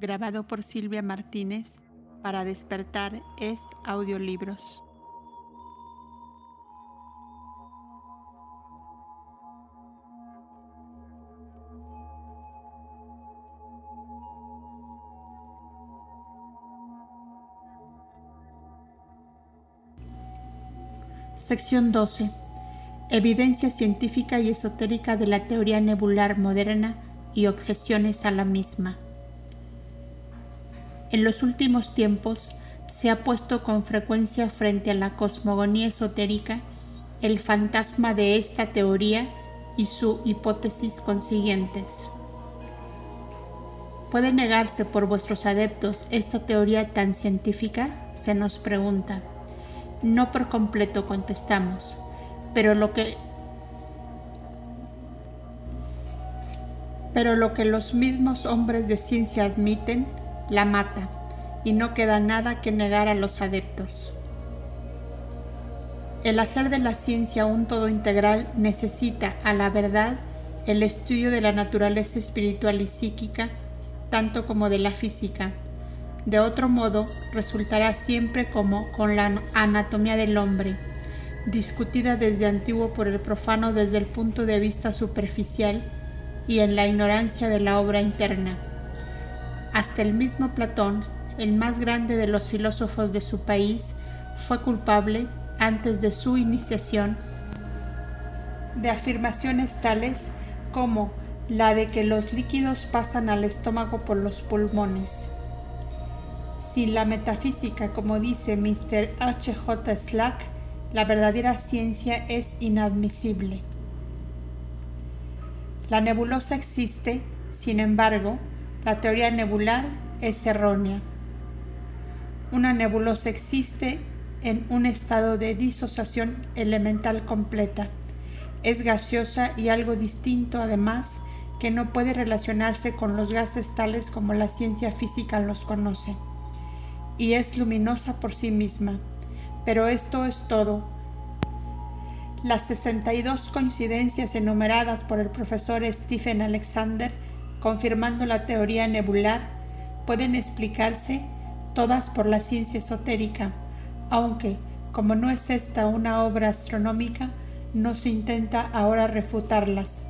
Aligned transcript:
grabado 0.00 0.46
por 0.46 0.62
Silvia 0.62 1.02
Martínez 1.02 1.76
para 2.22 2.44
despertar 2.44 3.20
es 3.40 3.60
audiolibros. 3.84 4.82
Sección 21.48 21.92
12. 21.92 22.30
Evidencia 23.10 23.70
científica 23.70 24.38
y 24.38 24.50
esotérica 24.50 25.16
de 25.16 25.26
la 25.26 25.46
teoría 25.48 25.80
nebular 25.80 26.38
moderna 26.38 26.96
y 27.32 27.46
objeciones 27.46 28.26
a 28.26 28.30
la 28.30 28.44
misma. 28.44 28.98
En 31.10 31.24
los 31.24 31.42
últimos 31.42 31.94
tiempos 31.94 32.54
se 32.86 33.10
ha 33.10 33.24
puesto 33.24 33.62
con 33.62 33.82
frecuencia 33.82 34.48
frente 34.48 34.90
a 34.90 34.94
la 34.94 35.10
cosmogonía 35.10 35.86
esotérica 35.88 36.60
el 37.22 37.40
fantasma 37.40 38.14
de 38.14 38.36
esta 38.36 38.72
teoría 38.72 39.28
y 39.76 39.86
su 39.86 40.20
hipótesis 40.24 41.00
consiguientes. 41.00 42.08
¿Puede 44.10 44.32
negarse 44.32 44.84
por 44.84 45.06
vuestros 45.06 45.44
adeptos 45.46 46.06
esta 46.10 46.40
teoría 46.46 46.92
tan 46.94 47.14
científica? 47.14 47.90
Se 48.14 48.34
nos 48.34 48.58
pregunta. 48.58 49.20
No 50.02 50.30
por 50.30 50.48
completo 50.48 51.06
contestamos, 51.06 51.98
pero 52.54 52.74
lo 52.74 52.92
que 52.92 53.16
pero 57.12 57.34
lo 57.34 57.52
que 57.52 57.64
los 57.64 57.94
mismos 57.94 58.46
hombres 58.46 58.86
de 58.86 58.96
ciencia 58.96 59.44
admiten 59.44 60.06
la 60.50 60.64
mata 60.64 61.08
y 61.64 61.72
no 61.72 61.94
queda 61.94 62.20
nada 62.20 62.60
que 62.60 62.72
negar 62.72 63.08
a 63.08 63.14
los 63.14 63.40
adeptos. 63.40 64.12
El 66.24 66.38
hacer 66.40 66.68
de 66.68 66.78
la 66.78 66.94
ciencia 66.94 67.46
un 67.46 67.66
todo 67.66 67.88
integral 67.88 68.48
necesita, 68.56 69.36
a 69.44 69.52
la 69.54 69.70
verdad, 69.70 70.16
el 70.66 70.82
estudio 70.82 71.30
de 71.30 71.40
la 71.40 71.52
naturaleza 71.52 72.18
espiritual 72.18 72.82
y 72.82 72.88
psíquica, 72.88 73.48
tanto 74.10 74.46
como 74.46 74.68
de 74.68 74.78
la 74.78 74.90
física. 74.90 75.52
De 76.26 76.40
otro 76.40 76.68
modo, 76.68 77.06
resultará 77.32 77.94
siempre 77.94 78.50
como 78.50 78.90
con 78.92 79.16
la 79.16 79.40
anatomía 79.54 80.16
del 80.16 80.36
hombre, 80.36 80.76
discutida 81.46 82.16
desde 82.16 82.46
antiguo 82.46 82.92
por 82.92 83.08
el 83.08 83.20
profano 83.20 83.72
desde 83.72 83.98
el 83.98 84.06
punto 84.06 84.44
de 84.44 84.58
vista 84.58 84.92
superficial 84.92 85.82
y 86.46 86.58
en 86.58 86.76
la 86.76 86.86
ignorancia 86.86 87.48
de 87.48 87.60
la 87.60 87.78
obra 87.78 88.00
interna. 88.02 88.58
Hasta 89.78 90.02
el 90.02 90.12
mismo 90.12 90.56
Platón, 90.56 91.04
el 91.38 91.54
más 91.54 91.78
grande 91.78 92.16
de 92.16 92.26
los 92.26 92.46
filósofos 92.46 93.12
de 93.12 93.20
su 93.20 93.42
país, 93.42 93.94
fue 94.36 94.60
culpable, 94.60 95.28
antes 95.60 96.00
de 96.00 96.10
su 96.10 96.36
iniciación, 96.36 97.16
de 98.74 98.90
afirmaciones 98.90 99.80
tales 99.80 100.32
como 100.72 101.12
la 101.48 101.76
de 101.76 101.86
que 101.86 102.02
los 102.02 102.32
líquidos 102.32 102.86
pasan 102.86 103.30
al 103.30 103.44
estómago 103.44 104.04
por 104.04 104.16
los 104.16 104.42
pulmones. 104.42 105.28
Sin 106.58 106.92
la 106.92 107.04
metafísica, 107.04 107.92
como 107.92 108.18
dice 108.18 108.56
Mr. 108.56 109.10
H. 109.20 109.54
Slack, 109.96 110.44
la 110.92 111.04
verdadera 111.04 111.56
ciencia 111.56 112.26
es 112.26 112.56
inadmisible. 112.58 113.60
La 115.88 116.00
nebulosa 116.00 116.56
existe, 116.56 117.22
sin 117.52 117.78
embargo, 117.78 118.40
la 118.88 119.02
teoría 119.02 119.30
nebular 119.30 119.84
es 120.22 120.46
errónea. 120.46 121.02
Una 122.52 122.72
nebulosa 122.72 123.28
existe 123.28 123.98
en 124.40 124.64
un 124.70 124.86
estado 124.86 125.36
de 125.36 125.54
disociación 125.54 126.38
elemental 126.54 127.26
completa. 127.26 127.88
Es 128.62 128.80
gaseosa 128.80 129.52
y 129.58 129.68
algo 129.68 129.94
distinto 129.94 130.62
además 130.62 131.16
que 131.60 131.70
no 131.70 131.92
puede 131.92 132.14
relacionarse 132.14 132.96
con 132.96 133.14
los 133.14 133.30
gases 133.30 133.74
tales 133.74 134.10
como 134.10 134.32
la 134.32 134.48
ciencia 134.48 134.90
física 134.90 135.38
los 135.38 135.64
conoce. 135.64 136.16
Y 137.18 137.34
es 137.34 137.58
luminosa 137.58 138.18
por 138.20 138.34
sí 138.34 138.50
misma. 138.50 138.98
Pero 139.66 139.86
esto 139.86 140.24
es 140.24 140.48
todo. 140.48 140.88
Las 142.42 142.66
62 142.68 143.50
coincidencias 143.52 144.34
enumeradas 144.34 145.04
por 145.04 145.20
el 145.20 145.28
profesor 145.28 145.84
Stephen 145.92 146.40
Alexander 146.40 147.12
confirmando 147.60 148.26
la 148.26 148.46
teoría 148.46 148.86
nebular, 148.88 149.40
pueden 150.06 150.34
explicarse 150.34 151.22
todas 151.74 152.10
por 152.10 152.26
la 152.26 152.40
ciencia 152.40 152.78
esotérica, 152.78 153.52
aunque, 154.10 154.56
como 154.92 155.14
no 155.14 155.30
es 155.30 155.50
esta 155.50 155.86
una 155.86 156.24
obra 156.24 156.48
astronómica, 156.48 157.30
no 157.74 157.94
se 157.94 158.08
intenta 158.08 158.68
ahora 158.72 159.06
refutarlas. 159.06 160.02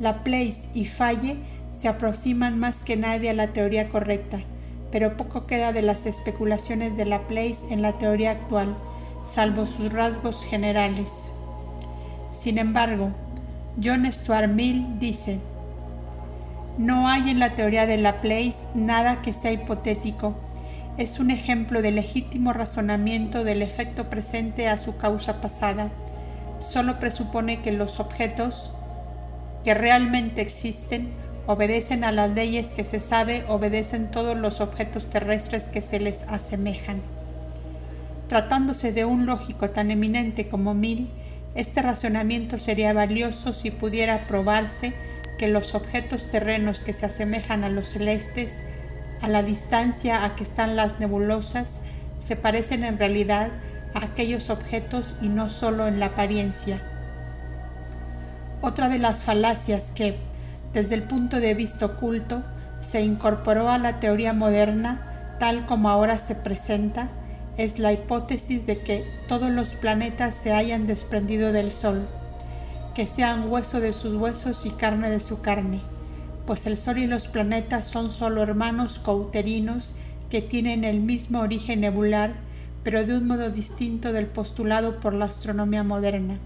Laplace 0.00 0.68
y 0.74 0.86
Falle 0.86 1.36
se 1.72 1.88
aproximan 1.88 2.58
más 2.58 2.82
que 2.82 2.96
nadie 2.96 3.30
a 3.30 3.34
la 3.34 3.48
teoría 3.48 3.88
correcta, 3.88 4.40
pero 4.92 5.16
poco 5.16 5.46
queda 5.46 5.72
de 5.72 5.82
las 5.82 6.06
especulaciones 6.06 6.96
de 6.96 7.04
Laplace 7.04 7.66
en 7.70 7.82
la 7.82 7.98
teoría 7.98 8.30
actual, 8.30 8.74
salvo 9.24 9.66
sus 9.66 9.92
rasgos 9.92 10.44
generales. 10.44 11.28
Sin 12.30 12.58
embargo, 12.58 13.10
John 13.82 14.10
Stuart 14.12 14.48
Mill 14.48 14.98
dice, 15.00 15.40
no 16.78 17.08
hay 17.08 17.30
en 17.30 17.38
la 17.38 17.54
teoría 17.54 17.86
de 17.86 17.96
Laplace 17.96 18.66
nada 18.74 19.22
que 19.22 19.32
sea 19.32 19.52
hipotético. 19.52 20.34
Es 20.98 21.20
un 21.20 21.30
ejemplo 21.30 21.82
de 21.82 21.92
legítimo 21.92 22.52
razonamiento 22.52 23.44
del 23.44 23.62
efecto 23.62 24.10
presente 24.10 24.68
a 24.68 24.76
su 24.76 24.96
causa 24.96 25.40
pasada. 25.40 25.90
Solo 26.58 26.98
presupone 26.98 27.60
que 27.60 27.72
los 27.72 28.00
objetos 28.00 28.72
que 29.62 29.74
realmente 29.74 30.40
existen 30.40 31.08
obedecen 31.46 32.04
a 32.04 32.12
las 32.12 32.30
leyes 32.30 32.72
que 32.72 32.84
se 32.84 33.00
sabe 33.00 33.44
obedecen 33.48 34.10
todos 34.10 34.36
los 34.36 34.60
objetos 34.60 35.06
terrestres 35.06 35.64
que 35.64 35.80
se 35.80 36.00
les 36.00 36.24
asemejan. 36.24 37.02
Tratándose 38.28 38.92
de 38.92 39.04
un 39.04 39.26
lógico 39.26 39.70
tan 39.70 39.90
eminente 39.90 40.48
como 40.48 40.74
Mill, 40.74 41.08
este 41.54 41.82
razonamiento 41.82 42.58
sería 42.58 42.92
valioso 42.92 43.52
si 43.52 43.70
pudiera 43.70 44.26
probarse 44.26 44.92
que 45.38 45.48
los 45.48 45.74
objetos 45.74 46.30
terrenos 46.30 46.82
que 46.82 46.92
se 46.92 47.06
asemejan 47.06 47.64
a 47.64 47.68
los 47.68 47.88
celestes, 47.88 48.62
a 49.20 49.28
la 49.28 49.42
distancia 49.42 50.24
a 50.24 50.36
que 50.36 50.44
están 50.44 50.76
las 50.76 51.00
nebulosas, 51.00 51.80
se 52.18 52.36
parecen 52.36 52.84
en 52.84 52.98
realidad 52.98 53.50
a 53.94 54.04
aquellos 54.04 54.50
objetos 54.50 55.16
y 55.20 55.28
no 55.28 55.48
solo 55.48 55.86
en 55.86 56.00
la 56.00 56.06
apariencia. 56.06 56.82
Otra 58.60 58.88
de 58.88 58.98
las 58.98 59.24
falacias 59.24 59.92
que, 59.94 60.16
desde 60.72 60.94
el 60.94 61.02
punto 61.02 61.40
de 61.40 61.54
vista 61.54 61.86
oculto, 61.86 62.42
se 62.80 63.02
incorporó 63.02 63.68
a 63.70 63.78
la 63.78 64.00
teoría 64.00 64.32
moderna 64.32 65.36
tal 65.38 65.66
como 65.66 65.88
ahora 65.88 66.18
se 66.18 66.34
presenta, 66.34 67.08
es 67.56 67.78
la 67.78 67.92
hipótesis 67.92 68.66
de 68.66 68.78
que 68.78 69.04
todos 69.28 69.50
los 69.50 69.74
planetas 69.74 70.34
se 70.34 70.52
hayan 70.52 70.86
desprendido 70.86 71.52
del 71.52 71.72
Sol 71.72 72.06
que 72.94 73.06
sean 73.06 73.50
hueso 73.50 73.80
de 73.80 73.92
sus 73.92 74.14
huesos 74.14 74.64
y 74.66 74.70
carne 74.70 75.10
de 75.10 75.20
su 75.20 75.40
carne, 75.40 75.80
pues 76.46 76.66
el 76.66 76.76
Sol 76.76 76.98
y 76.98 77.06
los 77.06 77.26
planetas 77.26 77.86
son 77.86 78.10
solo 78.10 78.42
hermanos 78.42 79.00
cauterinos 79.04 79.94
que 80.30 80.42
tienen 80.42 80.84
el 80.84 81.00
mismo 81.00 81.40
origen 81.40 81.80
nebular, 81.80 82.34
pero 82.82 83.04
de 83.04 83.16
un 83.16 83.26
modo 83.26 83.50
distinto 83.50 84.12
del 84.12 84.26
postulado 84.26 85.00
por 85.00 85.14
la 85.14 85.24
astronomía 85.24 85.82
moderna. 85.82 86.38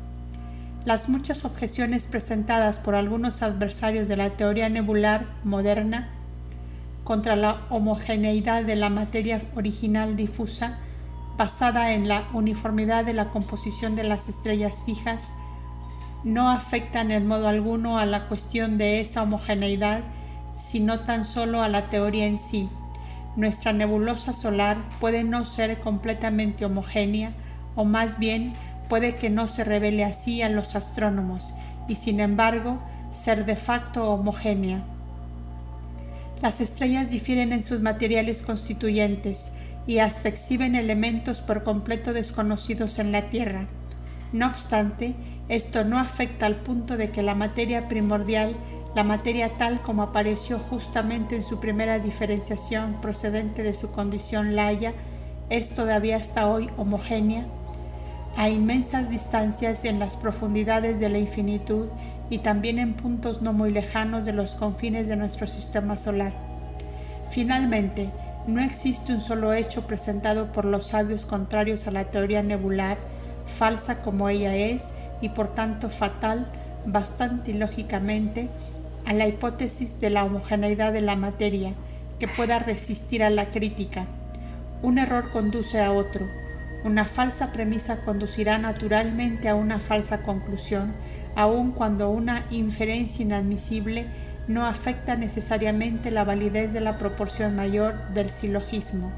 Las 0.85 1.09
muchas 1.09 1.45
objeciones 1.45 2.07
presentadas 2.07 2.79
por 2.79 2.95
algunos 2.95 3.43
adversarios 3.43 4.09
de 4.09 4.17
la 4.17 4.31
teoría 4.31 4.69
nebular 4.69 5.27
moderna 5.45 6.09
contra 7.05 7.37
la 7.37 7.63
homogeneidad 7.71 8.65
de 8.65 8.77
la 8.77 8.91
materia 8.91 9.43
original 9.57 10.17
difusa, 10.17 10.79
basada 11.37 11.93
en 11.93 12.09
la 12.09 12.29
uniformidad 12.33 13.05
de 13.05 13.15
la 13.15 13.31
composición 13.31 13.97
de 13.97 14.05
las 14.05 14.29
estrellas 14.29 14.83
fijas, 14.85 15.33
no 16.25 16.51
afectan 16.51 17.11
en 17.11 17.27
modo 17.27 17.49
alguno 17.49 17.99
a 17.99 18.07
la 18.07 18.27
cuestión 18.29 18.79
de 18.79 19.01
esa 19.01 19.23
homogeneidad, 19.23 20.03
sino 20.57 21.01
tan 21.01 21.25
solo 21.25 21.63
a 21.63 21.69
la 21.69 21.89
teoría 21.89 22.27
en 22.27 22.39
sí. 22.39 22.69
Nuestra 23.37 23.73
nebulosa 23.73 24.33
solar 24.33 24.79
puede 25.01 25.23
no 25.23 25.45
ser 25.45 25.79
completamente 25.81 26.65
homogénea, 26.65 27.33
o 27.77 27.85
más 27.85 28.19
bien 28.19 28.53
puede 28.89 29.15
que 29.15 29.31
no 29.31 29.47
se 29.47 29.65
revele 29.65 30.05
así 30.05 30.43
a 30.43 30.49
los 30.49 30.75
astrónomos, 30.75 31.55
y 31.87 31.95
sin 31.95 32.21
embargo 32.21 32.79
ser 33.13 33.45
de 33.45 33.57
facto 33.57 34.11
homogénea. 34.11 34.83
Las 36.43 36.61
estrellas 36.61 37.11
difieren 37.11 37.53
en 37.53 37.63
sus 37.63 37.81
materiales 37.81 38.43
constituyentes 38.43 39.47
y 39.87 39.99
hasta 39.99 40.29
exhiben 40.29 40.75
elementos 40.75 41.41
por 41.41 41.65
completo 41.65 42.13
desconocidos 42.13 42.99
en 42.99 43.11
la 43.11 43.31
Tierra. 43.31 43.67
No 44.33 44.47
obstante, 44.47 45.15
esto 45.49 45.85
no 45.85 45.99
afecta 45.99 46.47
al 46.47 46.57
punto 46.57 46.97
de 46.97 47.11
que 47.11 47.23
la 47.23 47.35
materia 47.35 47.89
primordial 47.89 48.55
la 48.95 49.05
materia 49.05 49.51
tal 49.59 49.81
como 49.83 50.03
apareció 50.03 50.59
justamente 50.59 51.37
en 51.37 51.43
su 51.43 51.61
primera 51.61 51.99
diferenciación 51.99 53.01
procedente 53.01 53.63
de 53.63 53.75
su 53.75 53.93
condición 53.93 54.57
laya 54.57 54.95
es 55.51 55.71
todavía 55.71 56.17
hasta 56.17 56.49
hoy 56.49 56.71
homogénea 56.77 57.47
a 58.37 58.49
inmensas 58.49 59.11
distancias 59.11 59.85
en 59.85 59.99
las 59.99 60.17
profundidades 60.17 61.01
de 61.01 61.09
la 61.09 61.19
infinitud 61.19 61.87
y 62.31 62.39
también 62.39 62.79
en 62.79 62.95
puntos 62.95 63.43
no 63.43 63.53
muy 63.53 63.73
lejanos 63.73 64.25
de 64.25 64.33
los 64.33 64.55
confines 64.55 65.07
de 65.07 65.17
nuestro 65.17 65.47
sistema 65.47 65.97
solar. 65.97 66.33
Finalmente, 67.31 68.11
no 68.47 68.63
existe 68.63 69.13
un 69.13 69.21
solo 69.21 69.53
hecho 69.53 69.87
presentado 69.87 70.53
por 70.53 70.65
los 70.65 70.89
sabios 70.89 71.27
contrarios 71.27 71.87
a 71.87 71.91
la 71.91 72.05
teoría 72.05 72.43
nebular, 72.43 72.97
falsa 73.49 74.03
como 74.03 74.29
ella 74.29 74.55
es 74.55 74.89
y 75.21 75.31
por 75.31 75.55
tanto 75.55 75.91
fatal, 75.91 76.47
bastante 76.87 77.51
ilógicamente, 77.51 78.49
a 79.07 79.13
la 79.13 79.27
hipótesis 79.27 80.01
de 80.01 80.11
la 80.11 80.25
homogeneidad 80.25 80.93
de 80.93 81.01
la 81.01 81.17
materia, 81.17 81.73
que 82.19 82.29
pueda 82.29 82.59
resistir 82.59 83.23
a 83.23 83.31
la 83.31 83.51
crítica. 83.51 84.07
Un 84.83 84.99
error 84.99 85.31
conduce 85.33 85.81
a 85.83 85.93
otro, 85.93 86.27
una 86.85 87.07
falsa 87.07 87.53
premisa 87.53 88.05
conducirá 88.05 88.57
naturalmente 88.59 89.49
a 89.49 89.57
una 89.57 89.81
falsa 89.81 90.23
conclusión, 90.23 90.95
aun 91.35 91.73
cuando 91.73 92.09
una 92.09 92.47
inferencia 92.51 93.25
inadmisible 93.25 94.07
no 94.47 94.65
afecta 94.65 95.17
necesariamente 95.17 96.11
la 96.11 96.25
validez 96.25 96.73
de 96.73 96.81
la 96.81 96.97
proporción 96.97 97.57
mayor 97.57 98.09
del 98.15 98.31
silogismo. 98.31 99.11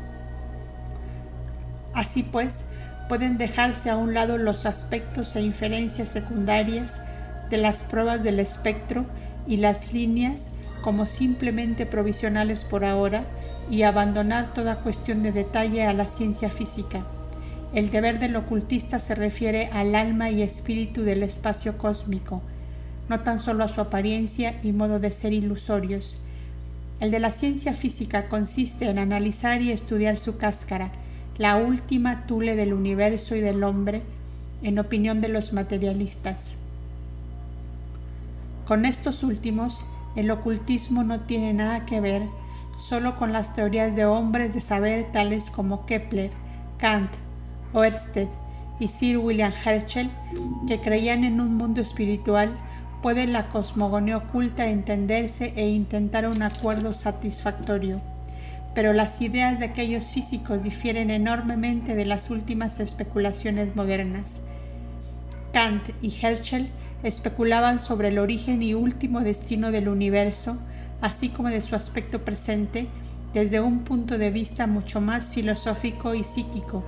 Así 1.95 2.23
pues, 2.23 2.65
pueden 3.11 3.39
dejarse 3.39 3.91
a 3.91 3.97
un 3.97 4.15
lado 4.15 4.39
los 4.39 4.67
aspectos 4.67 5.35
e 5.35 5.43
inferencias 5.43 6.11
secundarias 6.11 7.01
de 7.51 7.59
las 7.59 7.83
pruebas 7.83 8.23
del 8.23 8.39
espectro 8.39 9.05
y 9.49 9.57
las 9.57 9.93
líneas 9.93 10.53
como 10.81 11.07
simplemente 11.07 11.87
provisionales 11.87 12.63
por 12.63 12.85
ahora 12.85 13.25
y 13.69 13.83
abandonar 13.83 14.55
toda 14.55 14.77
cuestión 14.77 15.25
de 15.25 15.33
detalle 15.33 15.83
a 15.87 15.93
la 15.93 16.07
ciencia 16.07 16.51
física. 16.51 17.05
El 17.75 17.91
deber 17.91 18.21
del 18.21 18.37
ocultista 18.37 19.01
se 19.01 19.17
refiere 19.17 19.71
al 19.73 19.97
alma 19.97 20.31
y 20.31 20.43
espíritu 20.43 21.03
del 21.03 21.25
espacio 21.25 21.79
cósmico, 21.79 22.43
no 23.09 23.23
tan 23.25 23.41
solo 23.41 23.65
a 23.65 23.69
su 23.69 23.81
apariencia 23.81 24.55
y 24.63 24.71
modo 24.71 25.01
de 25.01 25.11
ser 25.11 25.33
ilusorios. 25.33 26.23
El 27.01 27.11
de 27.11 27.19
la 27.19 27.33
ciencia 27.33 27.75
física 27.75 28.29
consiste 28.29 28.89
en 28.89 29.01
analizar 29.01 29.63
y 29.63 29.73
estudiar 29.73 30.17
su 30.17 30.37
cáscara, 30.37 30.93
la 31.41 31.57
última 31.57 32.27
tule 32.27 32.55
del 32.55 32.75
universo 32.75 33.35
y 33.35 33.41
del 33.41 33.65
hombre, 33.65 34.03
en 34.63 34.79
opinión 34.79 35.23
de 35.23 35.29
los 35.29 35.55
materialistas. 35.55 36.53
Con 38.67 38.85
estos 38.85 39.23
últimos, 39.23 39.87
el 40.17 40.31
ocultismo 40.31 41.03
no 41.03 41.21
tiene 41.21 41.55
nada 41.55 41.87
que 41.87 41.99
ver 41.99 42.25
solo 42.77 43.17
con 43.17 43.33
las 43.33 43.55
teorías 43.55 43.97
de 43.97 44.05
hombres 44.05 44.53
de 44.53 44.61
saber 44.61 45.13
tales 45.13 45.49
como 45.49 45.87
Kepler, 45.87 46.31
Kant, 46.77 47.11
Oersted 47.73 48.29
y 48.79 48.89
Sir 48.89 49.17
William 49.17 49.55
Herschel, 49.65 50.11
que 50.69 50.79
creían 50.83 51.25
en 51.25 51.41
un 51.41 51.57
mundo 51.57 51.81
espiritual, 51.81 52.51
puede 53.01 53.27
la 53.27 53.49
cosmogonía 53.49 54.19
oculta 54.19 54.67
entenderse 54.67 55.55
e 55.57 55.71
intentar 55.71 56.29
un 56.29 56.43
acuerdo 56.43 56.93
satisfactorio. 56.93 57.99
Pero 58.75 58.93
las 58.93 59.21
ideas 59.21 59.59
de 59.59 59.67
aquellos 59.67 60.07
físicos 60.07 60.63
difieren 60.63 61.11
enormemente 61.11 61.95
de 61.95 62.07
las 62.07 62.31
últimas 62.31 62.81
especulaciones 62.81 63.75
modernas. 63.75 64.43
Kant 65.53 65.91
y 66.01 66.15
Herschel 66.23 66.71
especulaban 67.03 67.81
sobre 67.81 68.09
el 68.09 68.19
origen 68.19 68.63
y 68.63 68.75
último 68.75 69.21
destino 69.21 69.71
del 69.73 69.89
universo, 69.89 70.57
así 71.01 71.29
como 71.29 71.49
de 71.49 71.63
su 71.63 71.75
aspecto 71.75 72.25
presente, 72.25 72.87
desde 73.35 73.61
un 73.61 73.81
punto 73.81 74.19
de 74.19 74.31
vista 74.31 74.67
mucho 74.67 75.01
más 75.01 75.35
filosófico 75.35 76.15
y 76.15 76.25
psíquico 76.25 76.85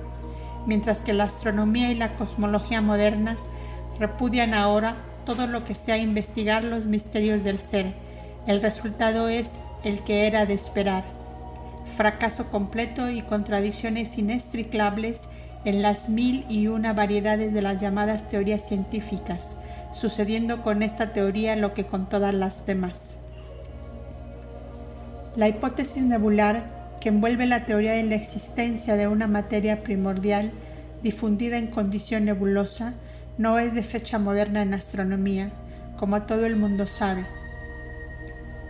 mientras 0.65 0.99
que 0.99 1.13
la 1.13 1.25
astronomía 1.25 1.91
y 1.91 1.95
la 1.95 2.15
cosmología 2.15 2.81
modernas 2.81 3.49
repudian 3.99 4.53
ahora 4.53 4.95
todo 5.25 5.47
lo 5.47 5.63
que 5.63 5.75
sea 5.75 5.97
investigar 5.97 6.63
los 6.63 6.85
misterios 6.85 7.43
del 7.43 7.59
ser. 7.59 7.93
El 8.47 8.61
resultado 8.61 9.29
es 9.29 9.51
el 9.83 10.01
que 10.03 10.27
era 10.27 10.45
de 10.45 10.53
esperar. 10.53 11.03
Fracaso 11.85 12.49
completo 12.49 13.09
y 13.09 13.21
contradicciones 13.21 14.17
inextricables 14.17 15.21
en 15.65 15.81
las 15.81 16.09
mil 16.09 16.45
y 16.49 16.67
una 16.67 16.93
variedades 16.93 17.53
de 17.53 17.61
las 17.61 17.81
llamadas 17.81 18.29
teorías 18.29 18.67
científicas, 18.67 19.55
sucediendo 19.93 20.63
con 20.63 20.83
esta 20.83 21.13
teoría 21.13 21.55
lo 21.55 21.73
que 21.73 21.85
con 21.85 22.09
todas 22.09 22.33
las 22.33 22.65
demás. 22.65 23.17
La 25.35 25.47
hipótesis 25.47 26.03
nebular 26.03 26.83
que 26.99 27.09
envuelve 27.09 27.45
la 27.45 27.65
teoría 27.65 27.95
en 27.95 28.09
la 28.09 28.15
existencia 28.15 28.95
de 28.95 29.07
una 29.07 29.27
materia 29.27 29.83
primordial 29.83 30.51
difundida 31.03 31.57
en 31.57 31.67
condición 31.67 32.25
nebulosa, 32.25 32.93
no 33.37 33.59
es 33.59 33.73
de 33.73 33.83
fecha 33.83 34.19
moderna 34.19 34.61
en 34.61 34.73
astronomía, 34.73 35.51
como 35.97 36.23
todo 36.23 36.45
el 36.45 36.55
mundo 36.55 36.87
sabe. 36.87 37.25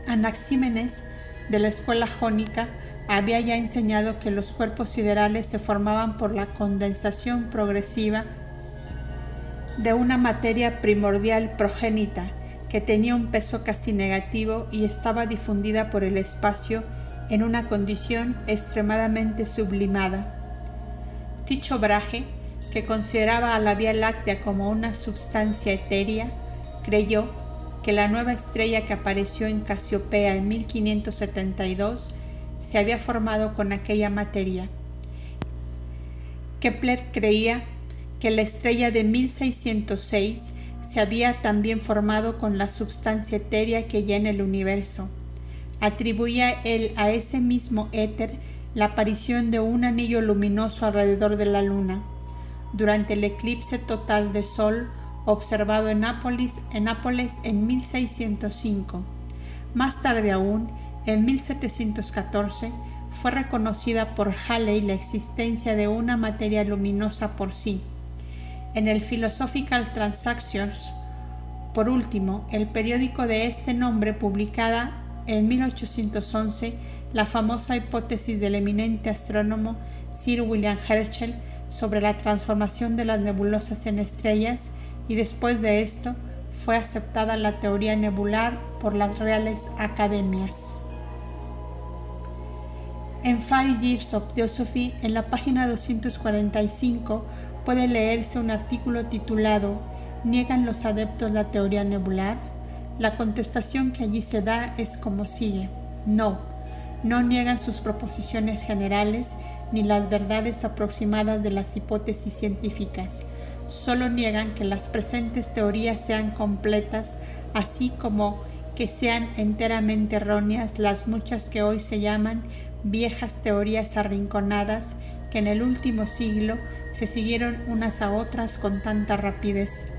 Anaxímenes, 0.07 1.03
de 1.49 1.59
la 1.59 1.67
escuela 1.67 2.07
jónica, 2.07 2.69
había 3.07 3.39
ya 3.39 3.55
enseñado 3.55 4.19
que 4.19 4.31
los 4.31 4.51
cuerpos 4.51 4.89
siderales 4.89 5.47
se 5.47 5.59
formaban 5.59 6.17
por 6.17 6.33
la 6.33 6.45
condensación 6.45 7.45
progresiva 7.45 8.25
de 9.77 9.93
una 9.93 10.17
materia 10.17 10.81
primordial 10.81 11.55
progénita 11.57 12.31
que 12.69 12.81
tenía 12.81 13.15
un 13.15 13.27
peso 13.27 13.63
casi 13.63 13.93
negativo 13.93 14.67
y 14.71 14.85
estaba 14.85 15.25
difundida 15.25 15.91
por 15.91 16.03
el 16.03 16.17
espacio 16.17 16.83
en 17.29 17.43
una 17.43 17.67
condición 17.67 18.35
extremadamente 18.47 19.45
sublimada. 19.45 20.35
Ticho 21.45 21.77
Brahe, 21.79 22.23
que 22.71 22.85
consideraba 22.85 23.55
a 23.55 23.59
la 23.59 23.75
Vía 23.75 23.93
Láctea 23.93 24.41
como 24.41 24.69
una 24.69 24.93
substancia 24.93 25.73
etérea, 25.73 26.31
creyó 26.83 27.29
que 27.83 27.91
la 27.91 28.07
nueva 28.07 28.33
estrella 28.33 28.85
que 28.85 28.93
apareció 28.93 29.45
en 29.45 29.61
Casiopea 29.61 30.35
en 30.35 30.47
1572 30.47 32.13
se 32.63 32.79
había 32.79 32.97
formado 32.97 33.53
con 33.53 33.73
aquella 33.73 34.09
materia. 34.09 34.69
Kepler 36.59 37.03
creía 37.11 37.65
que 38.19 38.31
la 38.31 38.41
estrella 38.41 38.89
de 38.89 39.03
1606 39.03 40.53
se 40.81 40.99
había 40.99 41.41
también 41.41 41.81
formado 41.81 42.37
con 42.37 42.57
la 42.57 42.69
substancia 42.69 43.37
etérea 43.37 43.87
que 43.87 44.03
llena 44.03 44.29
el 44.29 44.41
universo 44.41 45.09
atribuía 45.83 46.61
él 46.63 46.93
a 46.95 47.11
ese 47.11 47.41
mismo 47.41 47.89
éter 47.91 48.39
la 48.73 48.85
aparición 48.85 49.51
de 49.51 49.59
un 49.59 49.83
anillo 49.83 50.21
luminoso 50.21 50.85
alrededor 50.85 51.35
de 51.35 51.45
la 51.45 51.61
luna. 51.61 52.01
Durante 52.71 53.13
el 53.13 53.23
eclipse 53.25 53.79
total 53.79 54.31
de 54.31 54.45
sol 54.45 54.89
observado 55.25 55.89
en 55.89 55.99
Nápoles, 55.99 56.61
en 56.71 56.85
Nápoles 56.85 57.33
en 57.43 57.67
1605. 57.67 59.01
Más 59.75 60.01
tarde 60.01 60.31
aún, 60.31 60.69
en 61.05 61.25
1714, 61.25 62.71
fue 63.11 63.31
reconocida 63.31 64.15
por 64.15 64.33
Halley 64.33 64.81
la 64.81 64.93
existencia 64.93 65.75
de 65.75 65.87
una 65.87 66.17
materia 66.17 66.63
luminosa 66.63 67.35
por 67.35 67.53
sí. 67.53 67.81
En 68.73 68.87
el 68.87 69.01
Philosophical 69.01 69.93
Transactions, 69.93 70.91
por 71.73 71.89
último, 71.89 72.47
el 72.51 72.67
periódico 72.67 73.27
de 73.27 73.47
este 73.47 73.73
nombre 73.73 74.13
publicada 74.13 75.03
en 75.27 75.47
1811 75.47 76.75
la 77.13 77.25
famosa 77.25 77.75
hipótesis 77.75 78.39
del 78.39 78.55
eminente 78.55 79.09
astrónomo 79.09 79.75
Sir 80.13 80.41
William 80.41 80.77
Herschel 80.87 81.35
sobre 81.69 82.01
la 82.01 82.17
transformación 82.17 82.95
de 82.95 83.05
las 83.05 83.19
nebulosas 83.19 83.85
en 83.85 83.99
estrellas 83.99 84.71
y 85.07 85.15
después 85.15 85.61
de 85.61 85.81
esto 85.81 86.15
fue 86.51 86.75
aceptada 86.75 87.37
la 87.37 87.59
teoría 87.59 87.95
nebular 87.95 88.59
por 88.79 88.93
las 88.93 89.19
reales 89.19 89.59
academias. 89.77 90.75
En 93.23 93.41
Five 93.41 93.77
Years 93.79 94.13
of 94.13 94.33
Theosophy, 94.33 94.93
en 95.01 95.13
la 95.13 95.27
página 95.27 95.65
245, 95.65 97.23
puede 97.63 97.87
leerse 97.87 98.37
un 98.37 98.51
artículo 98.51 99.05
titulado 99.05 99.79
¿Niegan 100.25 100.65
los 100.65 100.83
adeptos 100.83 101.31
la 101.31 101.45
teoría 101.45 101.85
nebular? 101.85 102.35
La 102.99 103.15
contestación 103.15 103.91
que 103.91 104.03
allí 104.03 104.21
se 104.21 104.41
da 104.41 104.73
es 104.77 104.97
como 104.97 105.25
sigue. 105.25 105.69
No, 106.05 106.39
no 107.03 107.21
niegan 107.21 107.59
sus 107.59 107.77
proposiciones 107.77 108.61
generales 108.61 109.29
ni 109.71 109.83
las 109.83 110.09
verdades 110.09 110.65
aproximadas 110.65 111.41
de 111.43 111.51
las 111.51 111.77
hipótesis 111.77 112.33
científicas. 112.33 113.21
Solo 113.69 114.09
niegan 114.09 114.53
que 114.53 114.65
las 114.65 114.87
presentes 114.87 115.53
teorías 115.53 116.01
sean 116.01 116.31
completas, 116.31 117.15
así 117.53 117.89
como 117.89 118.41
que 118.75 118.89
sean 118.89 119.29
enteramente 119.37 120.17
erróneas 120.17 120.77
las 120.77 121.07
muchas 121.07 121.47
que 121.47 121.63
hoy 121.63 121.79
se 121.79 122.01
llaman 122.01 122.43
viejas 122.83 123.35
teorías 123.41 123.97
arrinconadas 123.97 124.95
que 125.31 125.39
en 125.39 125.47
el 125.47 125.61
último 125.61 126.05
siglo 126.05 126.57
se 126.91 127.07
siguieron 127.07 127.57
unas 127.67 128.01
a 128.01 128.11
otras 128.11 128.57
con 128.57 128.81
tanta 128.81 129.17
rapidez. 129.17 129.91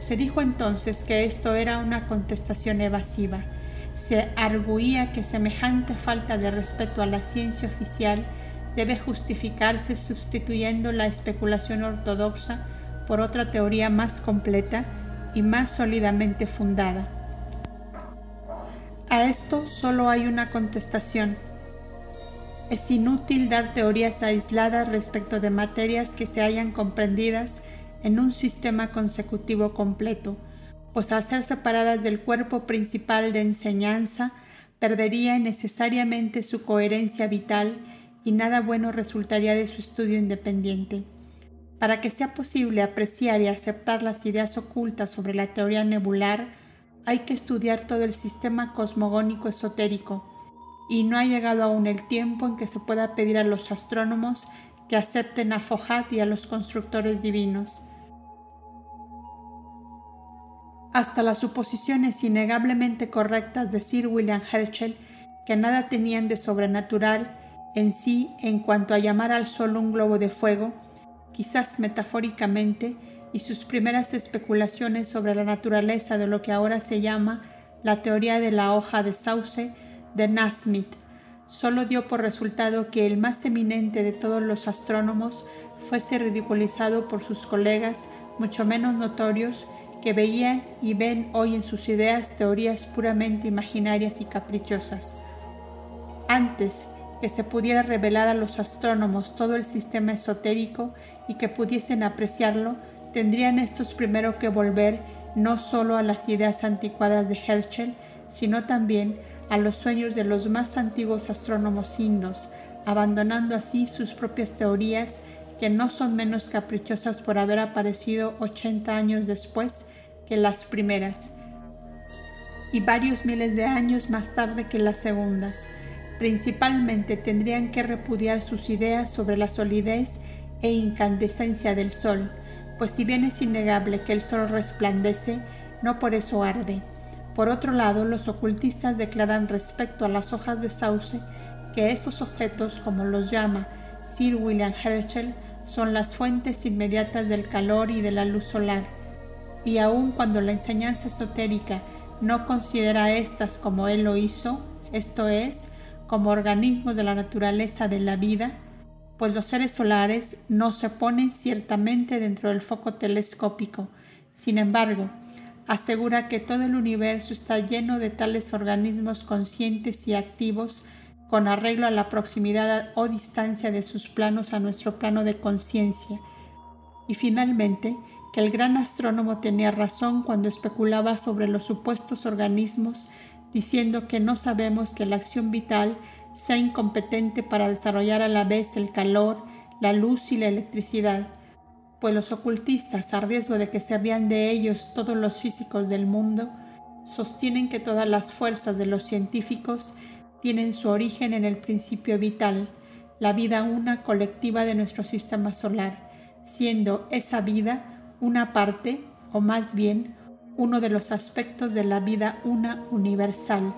Se 0.00 0.16
dijo 0.16 0.40
entonces 0.40 1.04
que 1.04 1.24
esto 1.24 1.54
era 1.54 1.78
una 1.78 2.06
contestación 2.08 2.80
evasiva. 2.80 3.40
Se 3.94 4.30
arguía 4.36 5.12
que 5.12 5.22
semejante 5.22 5.94
falta 5.94 6.38
de 6.38 6.50
respeto 6.50 7.02
a 7.02 7.06
la 7.06 7.20
ciencia 7.20 7.68
oficial 7.68 8.24
debe 8.76 8.98
justificarse 8.98 9.94
sustituyendo 9.96 10.92
la 10.92 11.06
especulación 11.06 11.84
ortodoxa 11.84 12.66
por 13.06 13.20
otra 13.20 13.50
teoría 13.50 13.90
más 13.90 14.20
completa 14.20 14.84
y 15.34 15.42
más 15.42 15.70
sólidamente 15.70 16.46
fundada. 16.46 17.08
A 19.10 19.24
esto 19.24 19.66
solo 19.66 20.08
hay 20.08 20.26
una 20.26 20.50
contestación. 20.50 21.36
Es 22.70 22.88
inútil 22.92 23.48
dar 23.48 23.74
teorías 23.74 24.22
aisladas 24.22 24.88
respecto 24.88 25.40
de 25.40 25.50
materias 25.50 26.10
que 26.10 26.24
se 26.24 26.40
hayan 26.40 26.70
comprendidas 26.70 27.62
en 28.04 28.20
un 28.20 28.30
sistema 28.30 28.92
consecutivo 28.92 29.74
completo, 29.74 30.36
pues 30.94 31.10
al 31.10 31.24
ser 31.24 31.42
separadas 31.42 32.04
del 32.04 32.20
cuerpo 32.20 32.68
principal 32.68 33.32
de 33.32 33.40
enseñanza, 33.40 34.32
perdería 34.78 35.36
necesariamente 35.40 36.44
su 36.44 36.64
coherencia 36.64 37.26
vital 37.26 37.76
y 38.22 38.30
nada 38.30 38.60
bueno 38.60 38.92
resultaría 38.92 39.56
de 39.56 39.66
su 39.66 39.80
estudio 39.80 40.16
independiente. 40.16 41.02
Para 41.80 42.00
que 42.00 42.10
sea 42.12 42.34
posible 42.34 42.82
apreciar 42.82 43.40
y 43.40 43.48
aceptar 43.48 44.02
las 44.02 44.24
ideas 44.26 44.56
ocultas 44.56 45.10
sobre 45.10 45.34
la 45.34 45.48
teoría 45.48 45.82
nebular, 45.82 46.52
hay 47.04 47.20
que 47.20 47.34
estudiar 47.34 47.88
todo 47.88 48.04
el 48.04 48.14
sistema 48.14 48.74
cosmogónico 48.74 49.48
esotérico, 49.48 50.29
y 50.90 51.04
no 51.04 51.16
ha 51.16 51.24
llegado 51.24 51.62
aún 51.62 51.86
el 51.86 52.06
tiempo 52.08 52.46
en 52.46 52.56
que 52.56 52.66
se 52.66 52.80
pueda 52.80 53.14
pedir 53.14 53.38
a 53.38 53.44
los 53.44 53.70
astrónomos 53.70 54.48
que 54.88 54.96
acepten 54.96 55.52
a 55.52 55.60
Fohat 55.60 56.12
y 56.12 56.18
a 56.18 56.26
los 56.26 56.48
constructores 56.48 57.22
divinos. 57.22 57.82
Hasta 60.92 61.22
las 61.22 61.38
suposiciones 61.38 62.24
innegablemente 62.24 63.08
correctas 63.08 63.70
de 63.70 63.80
Sir 63.80 64.08
William 64.08 64.42
Herschel, 64.50 64.98
que 65.46 65.54
nada 65.54 65.88
tenían 65.88 66.26
de 66.26 66.36
sobrenatural 66.36 67.38
en 67.76 67.92
sí 67.92 68.34
en 68.40 68.58
cuanto 68.58 68.92
a 68.92 68.98
llamar 68.98 69.30
al 69.30 69.46
Sol 69.46 69.76
un 69.76 69.92
globo 69.92 70.18
de 70.18 70.28
fuego, 70.28 70.72
quizás 71.32 71.78
metafóricamente, 71.78 72.96
y 73.32 73.38
sus 73.38 73.64
primeras 73.64 74.12
especulaciones 74.12 75.06
sobre 75.06 75.36
la 75.36 75.44
naturaleza 75.44 76.18
de 76.18 76.26
lo 76.26 76.42
que 76.42 76.50
ahora 76.50 76.80
se 76.80 77.00
llama 77.00 77.42
la 77.84 78.02
teoría 78.02 78.40
de 78.40 78.50
la 78.50 78.74
hoja 78.74 79.04
de 79.04 79.14
sauce 79.14 79.72
de 80.14 80.28
Nasmith, 80.28 80.94
solo 81.48 81.84
dio 81.84 82.06
por 82.08 82.22
resultado 82.22 82.90
que 82.90 83.06
el 83.06 83.16
más 83.16 83.44
eminente 83.44 84.02
de 84.02 84.12
todos 84.12 84.42
los 84.42 84.68
astrónomos 84.68 85.44
fuese 85.78 86.18
ridiculizado 86.18 87.08
por 87.08 87.22
sus 87.22 87.46
colegas 87.46 88.06
mucho 88.38 88.64
menos 88.64 88.94
notorios 88.94 89.66
que 90.00 90.12
veían 90.12 90.62
y 90.80 90.94
ven 90.94 91.28
hoy 91.32 91.54
en 91.54 91.62
sus 91.62 91.88
ideas 91.88 92.36
teorías 92.36 92.86
puramente 92.86 93.48
imaginarias 93.48 94.20
y 94.20 94.24
caprichosas. 94.24 95.18
Antes 96.28 96.86
que 97.20 97.28
se 97.28 97.44
pudiera 97.44 97.82
revelar 97.82 98.28
a 98.28 98.34
los 98.34 98.58
astrónomos 98.58 99.36
todo 99.36 99.56
el 99.56 99.64
sistema 99.64 100.12
esotérico 100.12 100.94
y 101.28 101.34
que 101.34 101.48
pudiesen 101.48 102.02
apreciarlo, 102.02 102.76
tendrían 103.12 103.58
estos 103.58 103.92
primero 103.94 104.38
que 104.38 104.48
volver 104.48 105.00
no 105.34 105.58
solo 105.58 105.96
a 105.96 106.02
las 106.02 106.28
ideas 106.28 106.64
anticuadas 106.64 107.28
de 107.28 107.38
Herschel, 107.46 107.94
sino 108.30 108.64
también 108.64 109.18
a 109.50 109.58
los 109.58 109.76
sueños 109.76 110.14
de 110.14 110.24
los 110.24 110.48
más 110.48 110.76
antiguos 110.76 111.28
astrónomos 111.28 112.00
indos, 112.00 112.48
abandonando 112.86 113.54
así 113.54 113.86
sus 113.86 114.14
propias 114.14 114.52
teorías 114.52 115.20
que 115.58 115.68
no 115.68 115.90
son 115.90 116.16
menos 116.16 116.48
caprichosas 116.48 117.20
por 117.20 117.38
haber 117.38 117.58
aparecido 117.58 118.34
80 118.38 118.96
años 118.96 119.26
después 119.26 119.86
que 120.26 120.38
las 120.38 120.64
primeras 120.64 121.32
y 122.72 122.80
varios 122.80 123.24
miles 123.24 123.56
de 123.56 123.64
años 123.64 124.10
más 124.10 124.34
tarde 124.34 124.64
que 124.64 124.78
las 124.78 124.96
segundas. 124.96 125.66
Principalmente 126.18 127.16
tendrían 127.16 127.70
que 127.70 127.82
repudiar 127.82 128.42
sus 128.42 128.70
ideas 128.70 129.10
sobre 129.10 129.36
la 129.36 129.48
solidez 129.48 130.20
e 130.62 130.70
incandescencia 130.70 131.74
del 131.74 131.90
Sol, 131.90 132.30
pues 132.78 132.92
si 132.92 133.04
bien 133.04 133.24
es 133.24 133.42
innegable 133.42 134.00
que 134.00 134.12
el 134.12 134.22
Sol 134.22 134.48
resplandece, 134.48 135.40
no 135.82 135.98
por 135.98 136.14
eso 136.14 136.42
arde. 136.42 136.82
Por 137.40 137.48
otro 137.48 137.72
lado, 137.72 138.04
los 138.04 138.28
ocultistas 138.28 138.98
declaran 138.98 139.48
respecto 139.48 140.04
a 140.04 140.10
las 140.10 140.34
hojas 140.34 140.60
de 140.60 140.68
sauce 140.68 141.22
que 141.74 141.90
esos 141.90 142.20
objetos, 142.20 142.82
como 142.84 143.06
los 143.06 143.30
llama 143.30 143.66
Sir 144.04 144.36
William 144.36 144.74
Herschel, 144.74 145.34
son 145.64 145.94
las 145.94 146.14
fuentes 146.14 146.66
inmediatas 146.66 147.30
del 147.30 147.48
calor 147.48 147.90
y 147.90 148.02
de 148.02 148.10
la 148.10 148.26
luz 148.26 148.44
solar. 148.44 148.84
Y 149.64 149.78
aun 149.78 150.12
cuando 150.12 150.42
la 150.42 150.52
enseñanza 150.52 151.08
esotérica 151.08 151.80
no 152.20 152.44
considera 152.44 153.10
estas 153.10 153.56
como 153.56 153.88
él 153.88 154.02
lo 154.02 154.18
hizo, 154.18 154.60
esto 154.92 155.26
es, 155.26 155.68
como 156.08 156.28
organismos 156.28 156.94
de 156.94 157.04
la 157.04 157.14
naturaleza 157.14 157.88
de 157.88 158.00
la 158.00 158.16
vida, 158.16 158.50
pues 159.16 159.34
los 159.34 159.46
seres 159.46 159.72
solares 159.72 160.36
no 160.50 160.72
se 160.72 160.90
ponen 160.90 161.32
ciertamente 161.32 162.20
dentro 162.20 162.50
del 162.50 162.60
foco 162.60 162.92
telescópico. 162.92 163.88
Sin 164.34 164.58
embargo, 164.58 165.08
asegura 165.70 166.26
que 166.26 166.40
todo 166.40 166.64
el 166.64 166.74
universo 166.74 167.32
está 167.32 167.60
lleno 167.60 168.00
de 168.00 168.10
tales 168.10 168.52
organismos 168.52 169.22
conscientes 169.22 170.08
y 170.08 170.14
activos 170.14 170.82
con 171.28 171.46
arreglo 171.46 171.86
a 171.86 171.92
la 171.92 172.08
proximidad 172.08 172.88
o 172.96 173.06
distancia 173.06 173.70
de 173.70 173.84
sus 173.84 174.08
planos 174.08 174.52
a 174.52 174.58
nuestro 174.58 174.98
plano 174.98 175.22
de 175.22 175.38
conciencia. 175.38 176.18
Y 177.06 177.14
finalmente, 177.14 177.96
que 178.32 178.40
el 178.40 178.50
gran 178.50 178.76
astrónomo 178.76 179.38
tenía 179.38 179.70
razón 179.70 180.24
cuando 180.24 180.48
especulaba 180.48 181.18
sobre 181.18 181.46
los 181.46 181.66
supuestos 181.66 182.26
organismos 182.26 183.08
diciendo 183.52 184.08
que 184.08 184.18
no 184.18 184.34
sabemos 184.34 184.92
que 184.92 185.06
la 185.06 185.14
acción 185.14 185.52
vital 185.52 185.96
sea 186.34 186.56
incompetente 186.56 187.44
para 187.44 187.68
desarrollar 187.68 188.22
a 188.22 188.28
la 188.28 188.42
vez 188.42 188.76
el 188.76 188.90
calor, 188.90 189.44
la 189.80 189.92
luz 189.92 190.32
y 190.32 190.36
la 190.36 190.48
electricidad, 190.48 191.28
pues 192.00 192.14
los 192.14 192.32
ocultistas, 192.32 193.12
a 193.12 193.20
riesgo 193.20 193.58
de 193.58 193.68
que 193.68 193.80
se 193.80 193.98
rían 193.98 194.28
de 194.28 194.50
ellos 194.50 194.94
todos 194.94 195.16
los 195.16 195.40
físicos 195.40 195.88
del 195.88 196.06
mundo, 196.06 196.48
sostienen 197.06 197.68
que 197.68 197.80
todas 197.80 198.08
las 198.08 198.32
fuerzas 198.32 198.78
de 198.78 198.86
los 198.86 199.02
científicos 199.02 199.94
tienen 200.40 200.72
su 200.72 200.88
origen 200.88 201.34
en 201.34 201.44
el 201.44 201.58
principio 201.58 202.18
vital, 202.18 202.68
la 203.18 203.32
vida 203.34 203.62
una 203.62 204.02
colectiva 204.02 204.64
de 204.64 204.74
nuestro 204.74 205.04
sistema 205.04 205.52
solar, 205.52 206.10
siendo 206.42 207.06
esa 207.10 207.42
vida 207.42 207.84
una 208.20 208.52
parte, 208.52 209.04
o 209.32 209.40
más 209.40 209.74
bien, 209.74 210.16
uno 210.56 210.80
de 210.80 210.88
los 210.88 211.12
aspectos 211.12 211.74
de 211.74 211.84
la 211.84 212.00
vida 212.00 212.38
una 212.44 212.84
universal. 212.90 213.74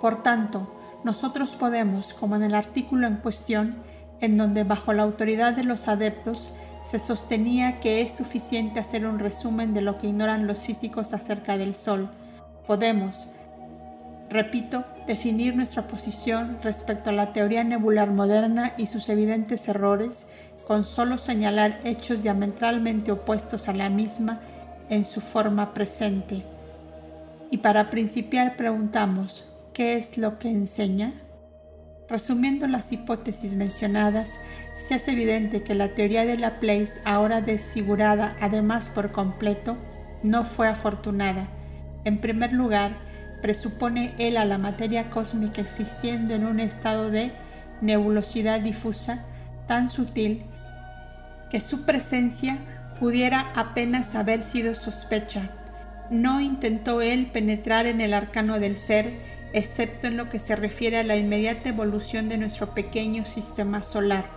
Por 0.00 0.22
tanto, 0.22 0.74
nosotros 1.04 1.56
podemos, 1.56 2.14
como 2.14 2.36
en 2.36 2.42
el 2.42 2.54
artículo 2.54 3.06
en 3.06 3.16
cuestión, 3.16 3.76
en 4.20 4.36
donde 4.36 4.64
bajo 4.64 4.92
la 4.92 5.02
autoridad 5.02 5.52
de 5.54 5.64
los 5.64 5.88
adeptos 5.88 6.52
se 6.88 6.98
sostenía 6.98 7.76
que 7.80 8.00
es 8.00 8.12
suficiente 8.12 8.80
hacer 8.80 9.06
un 9.06 9.18
resumen 9.18 9.74
de 9.74 9.82
lo 9.82 9.98
que 9.98 10.08
ignoran 10.08 10.46
los 10.46 10.60
físicos 10.60 11.12
acerca 11.12 11.56
del 11.56 11.74
Sol, 11.74 12.10
podemos, 12.66 13.28
repito, 14.28 14.84
definir 15.06 15.56
nuestra 15.56 15.86
posición 15.86 16.58
respecto 16.62 17.10
a 17.10 17.12
la 17.12 17.32
teoría 17.32 17.64
nebular 17.64 18.10
moderna 18.10 18.72
y 18.76 18.86
sus 18.86 19.08
evidentes 19.08 19.68
errores 19.68 20.26
con 20.66 20.84
solo 20.84 21.18
señalar 21.18 21.80
hechos 21.84 22.22
diametralmente 22.22 23.12
opuestos 23.12 23.68
a 23.68 23.72
la 23.72 23.90
misma 23.90 24.40
en 24.88 25.04
su 25.04 25.20
forma 25.20 25.74
presente. 25.74 26.44
Y 27.50 27.58
para 27.58 27.90
principiar 27.90 28.56
preguntamos, 28.56 29.48
¿qué 29.72 29.94
es 29.94 30.16
lo 30.16 30.38
que 30.38 30.48
enseña? 30.48 31.12
Resumiendo 32.10 32.66
las 32.66 32.90
hipótesis 32.90 33.54
mencionadas, 33.54 34.40
se 34.74 34.94
hace 34.94 35.12
evidente 35.12 35.62
que 35.62 35.76
la 35.76 35.94
teoría 35.94 36.26
de 36.26 36.36
Laplace, 36.36 37.00
ahora 37.04 37.40
desfigurada 37.40 38.36
además 38.40 38.88
por 38.88 39.12
completo, 39.12 39.78
no 40.24 40.44
fue 40.44 40.66
afortunada. 40.66 41.46
En 42.04 42.18
primer 42.18 42.52
lugar, 42.52 42.90
presupone 43.40 44.12
él 44.18 44.36
a 44.38 44.44
la 44.44 44.58
materia 44.58 45.08
cósmica 45.08 45.60
existiendo 45.60 46.34
en 46.34 46.44
un 46.44 46.58
estado 46.58 47.12
de 47.12 47.30
nebulosidad 47.80 48.58
difusa 48.58 49.24
tan 49.68 49.88
sutil 49.88 50.42
que 51.48 51.60
su 51.60 51.82
presencia 51.82 52.58
pudiera 52.98 53.52
apenas 53.54 54.16
haber 54.16 54.42
sido 54.42 54.74
sospecha. 54.74 55.50
No 56.10 56.40
intentó 56.40 57.02
él 57.02 57.30
penetrar 57.32 57.86
en 57.86 58.00
el 58.00 58.14
arcano 58.14 58.58
del 58.58 58.76
ser, 58.76 59.14
excepto 59.52 60.06
en 60.06 60.16
lo 60.16 60.28
que 60.28 60.38
se 60.38 60.56
refiere 60.56 60.98
a 60.98 61.04
la 61.04 61.16
inmediata 61.16 61.68
evolución 61.68 62.28
de 62.28 62.38
nuestro 62.38 62.74
pequeño 62.74 63.24
sistema 63.24 63.82
solar. 63.82 64.30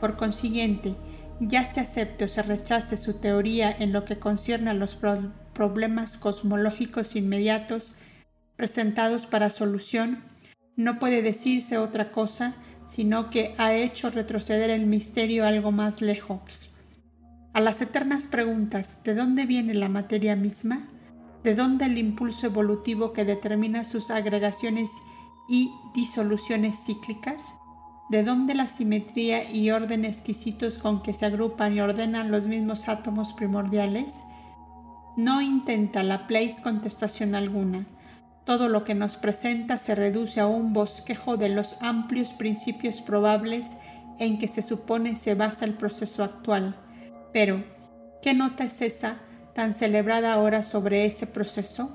Por 0.00 0.16
consiguiente, 0.16 0.94
ya 1.40 1.64
se 1.64 1.80
acepte 1.80 2.24
o 2.24 2.28
se 2.28 2.42
rechace 2.42 2.96
su 2.96 3.14
teoría 3.14 3.74
en 3.78 3.92
lo 3.92 4.04
que 4.04 4.18
concierne 4.18 4.70
a 4.70 4.74
los 4.74 4.96
problemas 5.52 6.16
cosmológicos 6.16 7.16
inmediatos 7.16 7.96
presentados 8.56 9.26
para 9.26 9.50
solución, 9.50 10.22
no 10.76 10.98
puede 10.98 11.22
decirse 11.22 11.78
otra 11.78 12.12
cosa 12.12 12.54
sino 12.84 13.30
que 13.30 13.54
ha 13.58 13.74
hecho 13.74 14.10
retroceder 14.10 14.70
el 14.70 14.86
misterio 14.86 15.46
algo 15.46 15.70
más 15.70 16.00
lejos. 16.00 16.74
A 17.52 17.60
las 17.60 17.80
eternas 17.80 18.26
preguntas 18.26 18.98
¿de 19.04 19.14
dónde 19.14 19.46
viene 19.46 19.74
la 19.74 19.88
materia 19.88 20.36
misma? 20.36 20.88
¿De 21.42 21.56
dónde 21.56 21.86
el 21.86 21.98
impulso 21.98 22.46
evolutivo 22.46 23.12
que 23.12 23.24
determina 23.24 23.82
sus 23.82 24.10
agregaciones 24.10 24.90
y 25.48 25.72
disoluciones 25.92 26.84
cíclicas? 26.84 27.54
¿De 28.10 28.22
dónde 28.22 28.54
la 28.54 28.68
simetría 28.68 29.50
y 29.50 29.70
orden 29.70 30.04
exquisitos 30.04 30.78
con 30.78 31.02
que 31.02 31.14
se 31.14 31.26
agrupan 31.26 31.74
y 31.74 31.80
ordenan 31.80 32.30
los 32.30 32.46
mismos 32.46 32.88
átomos 32.88 33.32
primordiales? 33.32 34.22
No 35.16 35.42
intenta 35.42 36.04
la 36.04 36.28
Place 36.28 36.62
contestación 36.62 37.34
alguna. 37.34 37.86
Todo 38.44 38.68
lo 38.68 38.84
que 38.84 38.94
nos 38.94 39.16
presenta 39.16 39.78
se 39.78 39.94
reduce 39.94 40.40
a 40.40 40.46
un 40.46 40.72
bosquejo 40.72 41.36
de 41.36 41.48
los 41.48 41.80
amplios 41.82 42.32
principios 42.32 43.00
probables 43.00 43.76
en 44.18 44.38
que 44.38 44.46
se 44.46 44.62
supone 44.62 45.16
se 45.16 45.34
basa 45.34 45.64
el 45.64 45.74
proceso 45.74 46.22
actual. 46.22 46.76
Pero, 47.32 47.64
¿qué 48.20 48.32
nota 48.32 48.64
es 48.64 48.80
esa 48.80 49.16
tan 49.54 49.74
celebrada 49.74 50.32
ahora 50.32 50.62
sobre 50.62 51.04
ese 51.04 51.26
proceso? 51.26 51.90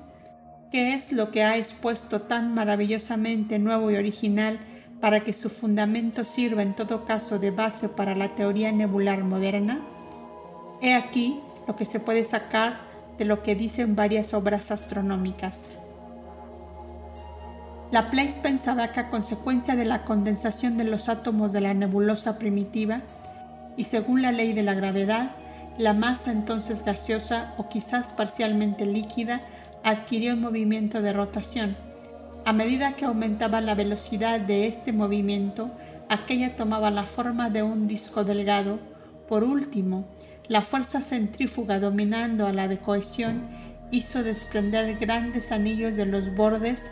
¿Qué 0.70 0.94
es 0.94 1.12
lo 1.12 1.30
que 1.30 1.44
ha 1.44 1.56
expuesto 1.56 2.22
tan 2.22 2.54
maravillosamente 2.54 3.58
nuevo 3.58 3.90
y 3.90 3.96
original 3.96 4.58
para 5.00 5.24
que 5.24 5.32
su 5.32 5.48
fundamento 5.48 6.24
sirva 6.24 6.62
en 6.62 6.74
todo 6.74 7.04
caso 7.04 7.38
de 7.38 7.50
base 7.50 7.88
para 7.88 8.14
la 8.14 8.34
teoría 8.34 8.70
nebular 8.72 9.24
moderna? 9.24 9.80
He 10.82 10.94
aquí 10.94 11.40
lo 11.66 11.76
que 11.76 11.86
se 11.86 12.00
puede 12.00 12.24
sacar 12.24 12.80
de 13.18 13.24
lo 13.24 13.42
que 13.42 13.54
dicen 13.54 13.96
varias 13.96 14.34
obras 14.34 14.70
astronómicas. 14.70 15.70
Laplace 17.90 18.40
pensaba 18.40 18.88
que 18.88 19.00
a 19.00 19.08
consecuencia 19.08 19.74
de 19.74 19.86
la 19.86 20.04
condensación 20.04 20.76
de 20.76 20.84
los 20.84 21.08
átomos 21.08 21.52
de 21.52 21.62
la 21.62 21.72
nebulosa 21.72 22.38
primitiva, 22.38 23.00
y 23.76 23.84
según 23.84 24.22
la 24.22 24.32
ley 24.32 24.52
de 24.52 24.62
la 24.62 24.74
gravedad, 24.74 25.30
la 25.78 25.94
masa 25.94 26.32
entonces 26.32 26.84
gaseosa 26.84 27.54
o 27.56 27.68
quizás 27.68 28.12
parcialmente 28.12 28.84
líquida 28.84 29.40
adquirió 29.84 30.34
un 30.34 30.40
movimiento 30.40 31.00
de 31.00 31.12
rotación. 31.12 31.76
A 32.44 32.52
medida 32.52 32.96
que 32.96 33.04
aumentaba 33.04 33.60
la 33.60 33.74
velocidad 33.74 34.40
de 34.40 34.66
este 34.66 34.92
movimiento, 34.92 35.70
aquella 36.08 36.56
tomaba 36.56 36.90
la 36.90 37.06
forma 37.06 37.48
de 37.50 37.62
un 37.62 37.86
disco 37.86 38.24
delgado. 38.24 38.80
Por 39.28 39.44
último, 39.44 40.06
la 40.48 40.62
fuerza 40.62 41.00
centrífuga 41.02 41.78
dominando 41.78 42.46
a 42.46 42.52
la 42.52 42.68
de 42.68 42.78
cohesión 42.78 43.48
hizo 43.90 44.22
desprender 44.22 44.98
grandes 44.98 45.52
anillos 45.52 45.94
de 45.94 46.06
los 46.06 46.34
bordes 46.34 46.90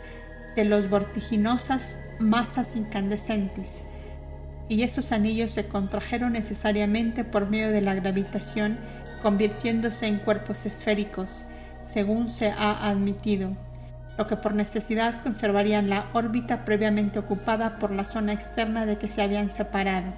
de 0.55 0.65
las 0.65 0.89
vertiginosas 0.89 1.97
masas 2.19 2.75
incandescentes, 2.75 3.83
y 4.69 4.83
esos 4.83 5.11
anillos 5.11 5.51
se 5.51 5.67
contrajeron 5.67 6.33
necesariamente 6.33 7.23
por 7.23 7.49
medio 7.49 7.71
de 7.71 7.81
la 7.81 7.95
gravitación, 7.95 8.77
convirtiéndose 9.21 10.07
en 10.07 10.19
cuerpos 10.19 10.65
esféricos, 10.65 11.45
según 11.83 12.29
se 12.29 12.51
ha 12.51 12.89
admitido, 12.89 13.55
lo 14.17 14.27
que 14.27 14.35
por 14.35 14.53
necesidad 14.53 15.21
conservarían 15.23 15.89
la 15.89 16.07
órbita 16.13 16.65
previamente 16.65 17.19
ocupada 17.19 17.79
por 17.79 17.91
la 17.91 18.05
zona 18.05 18.33
externa 18.33 18.85
de 18.85 18.97
que 18.97 19.09
se 19.09 19.21
habían 19.21 19.49
separado. 19.49 20.13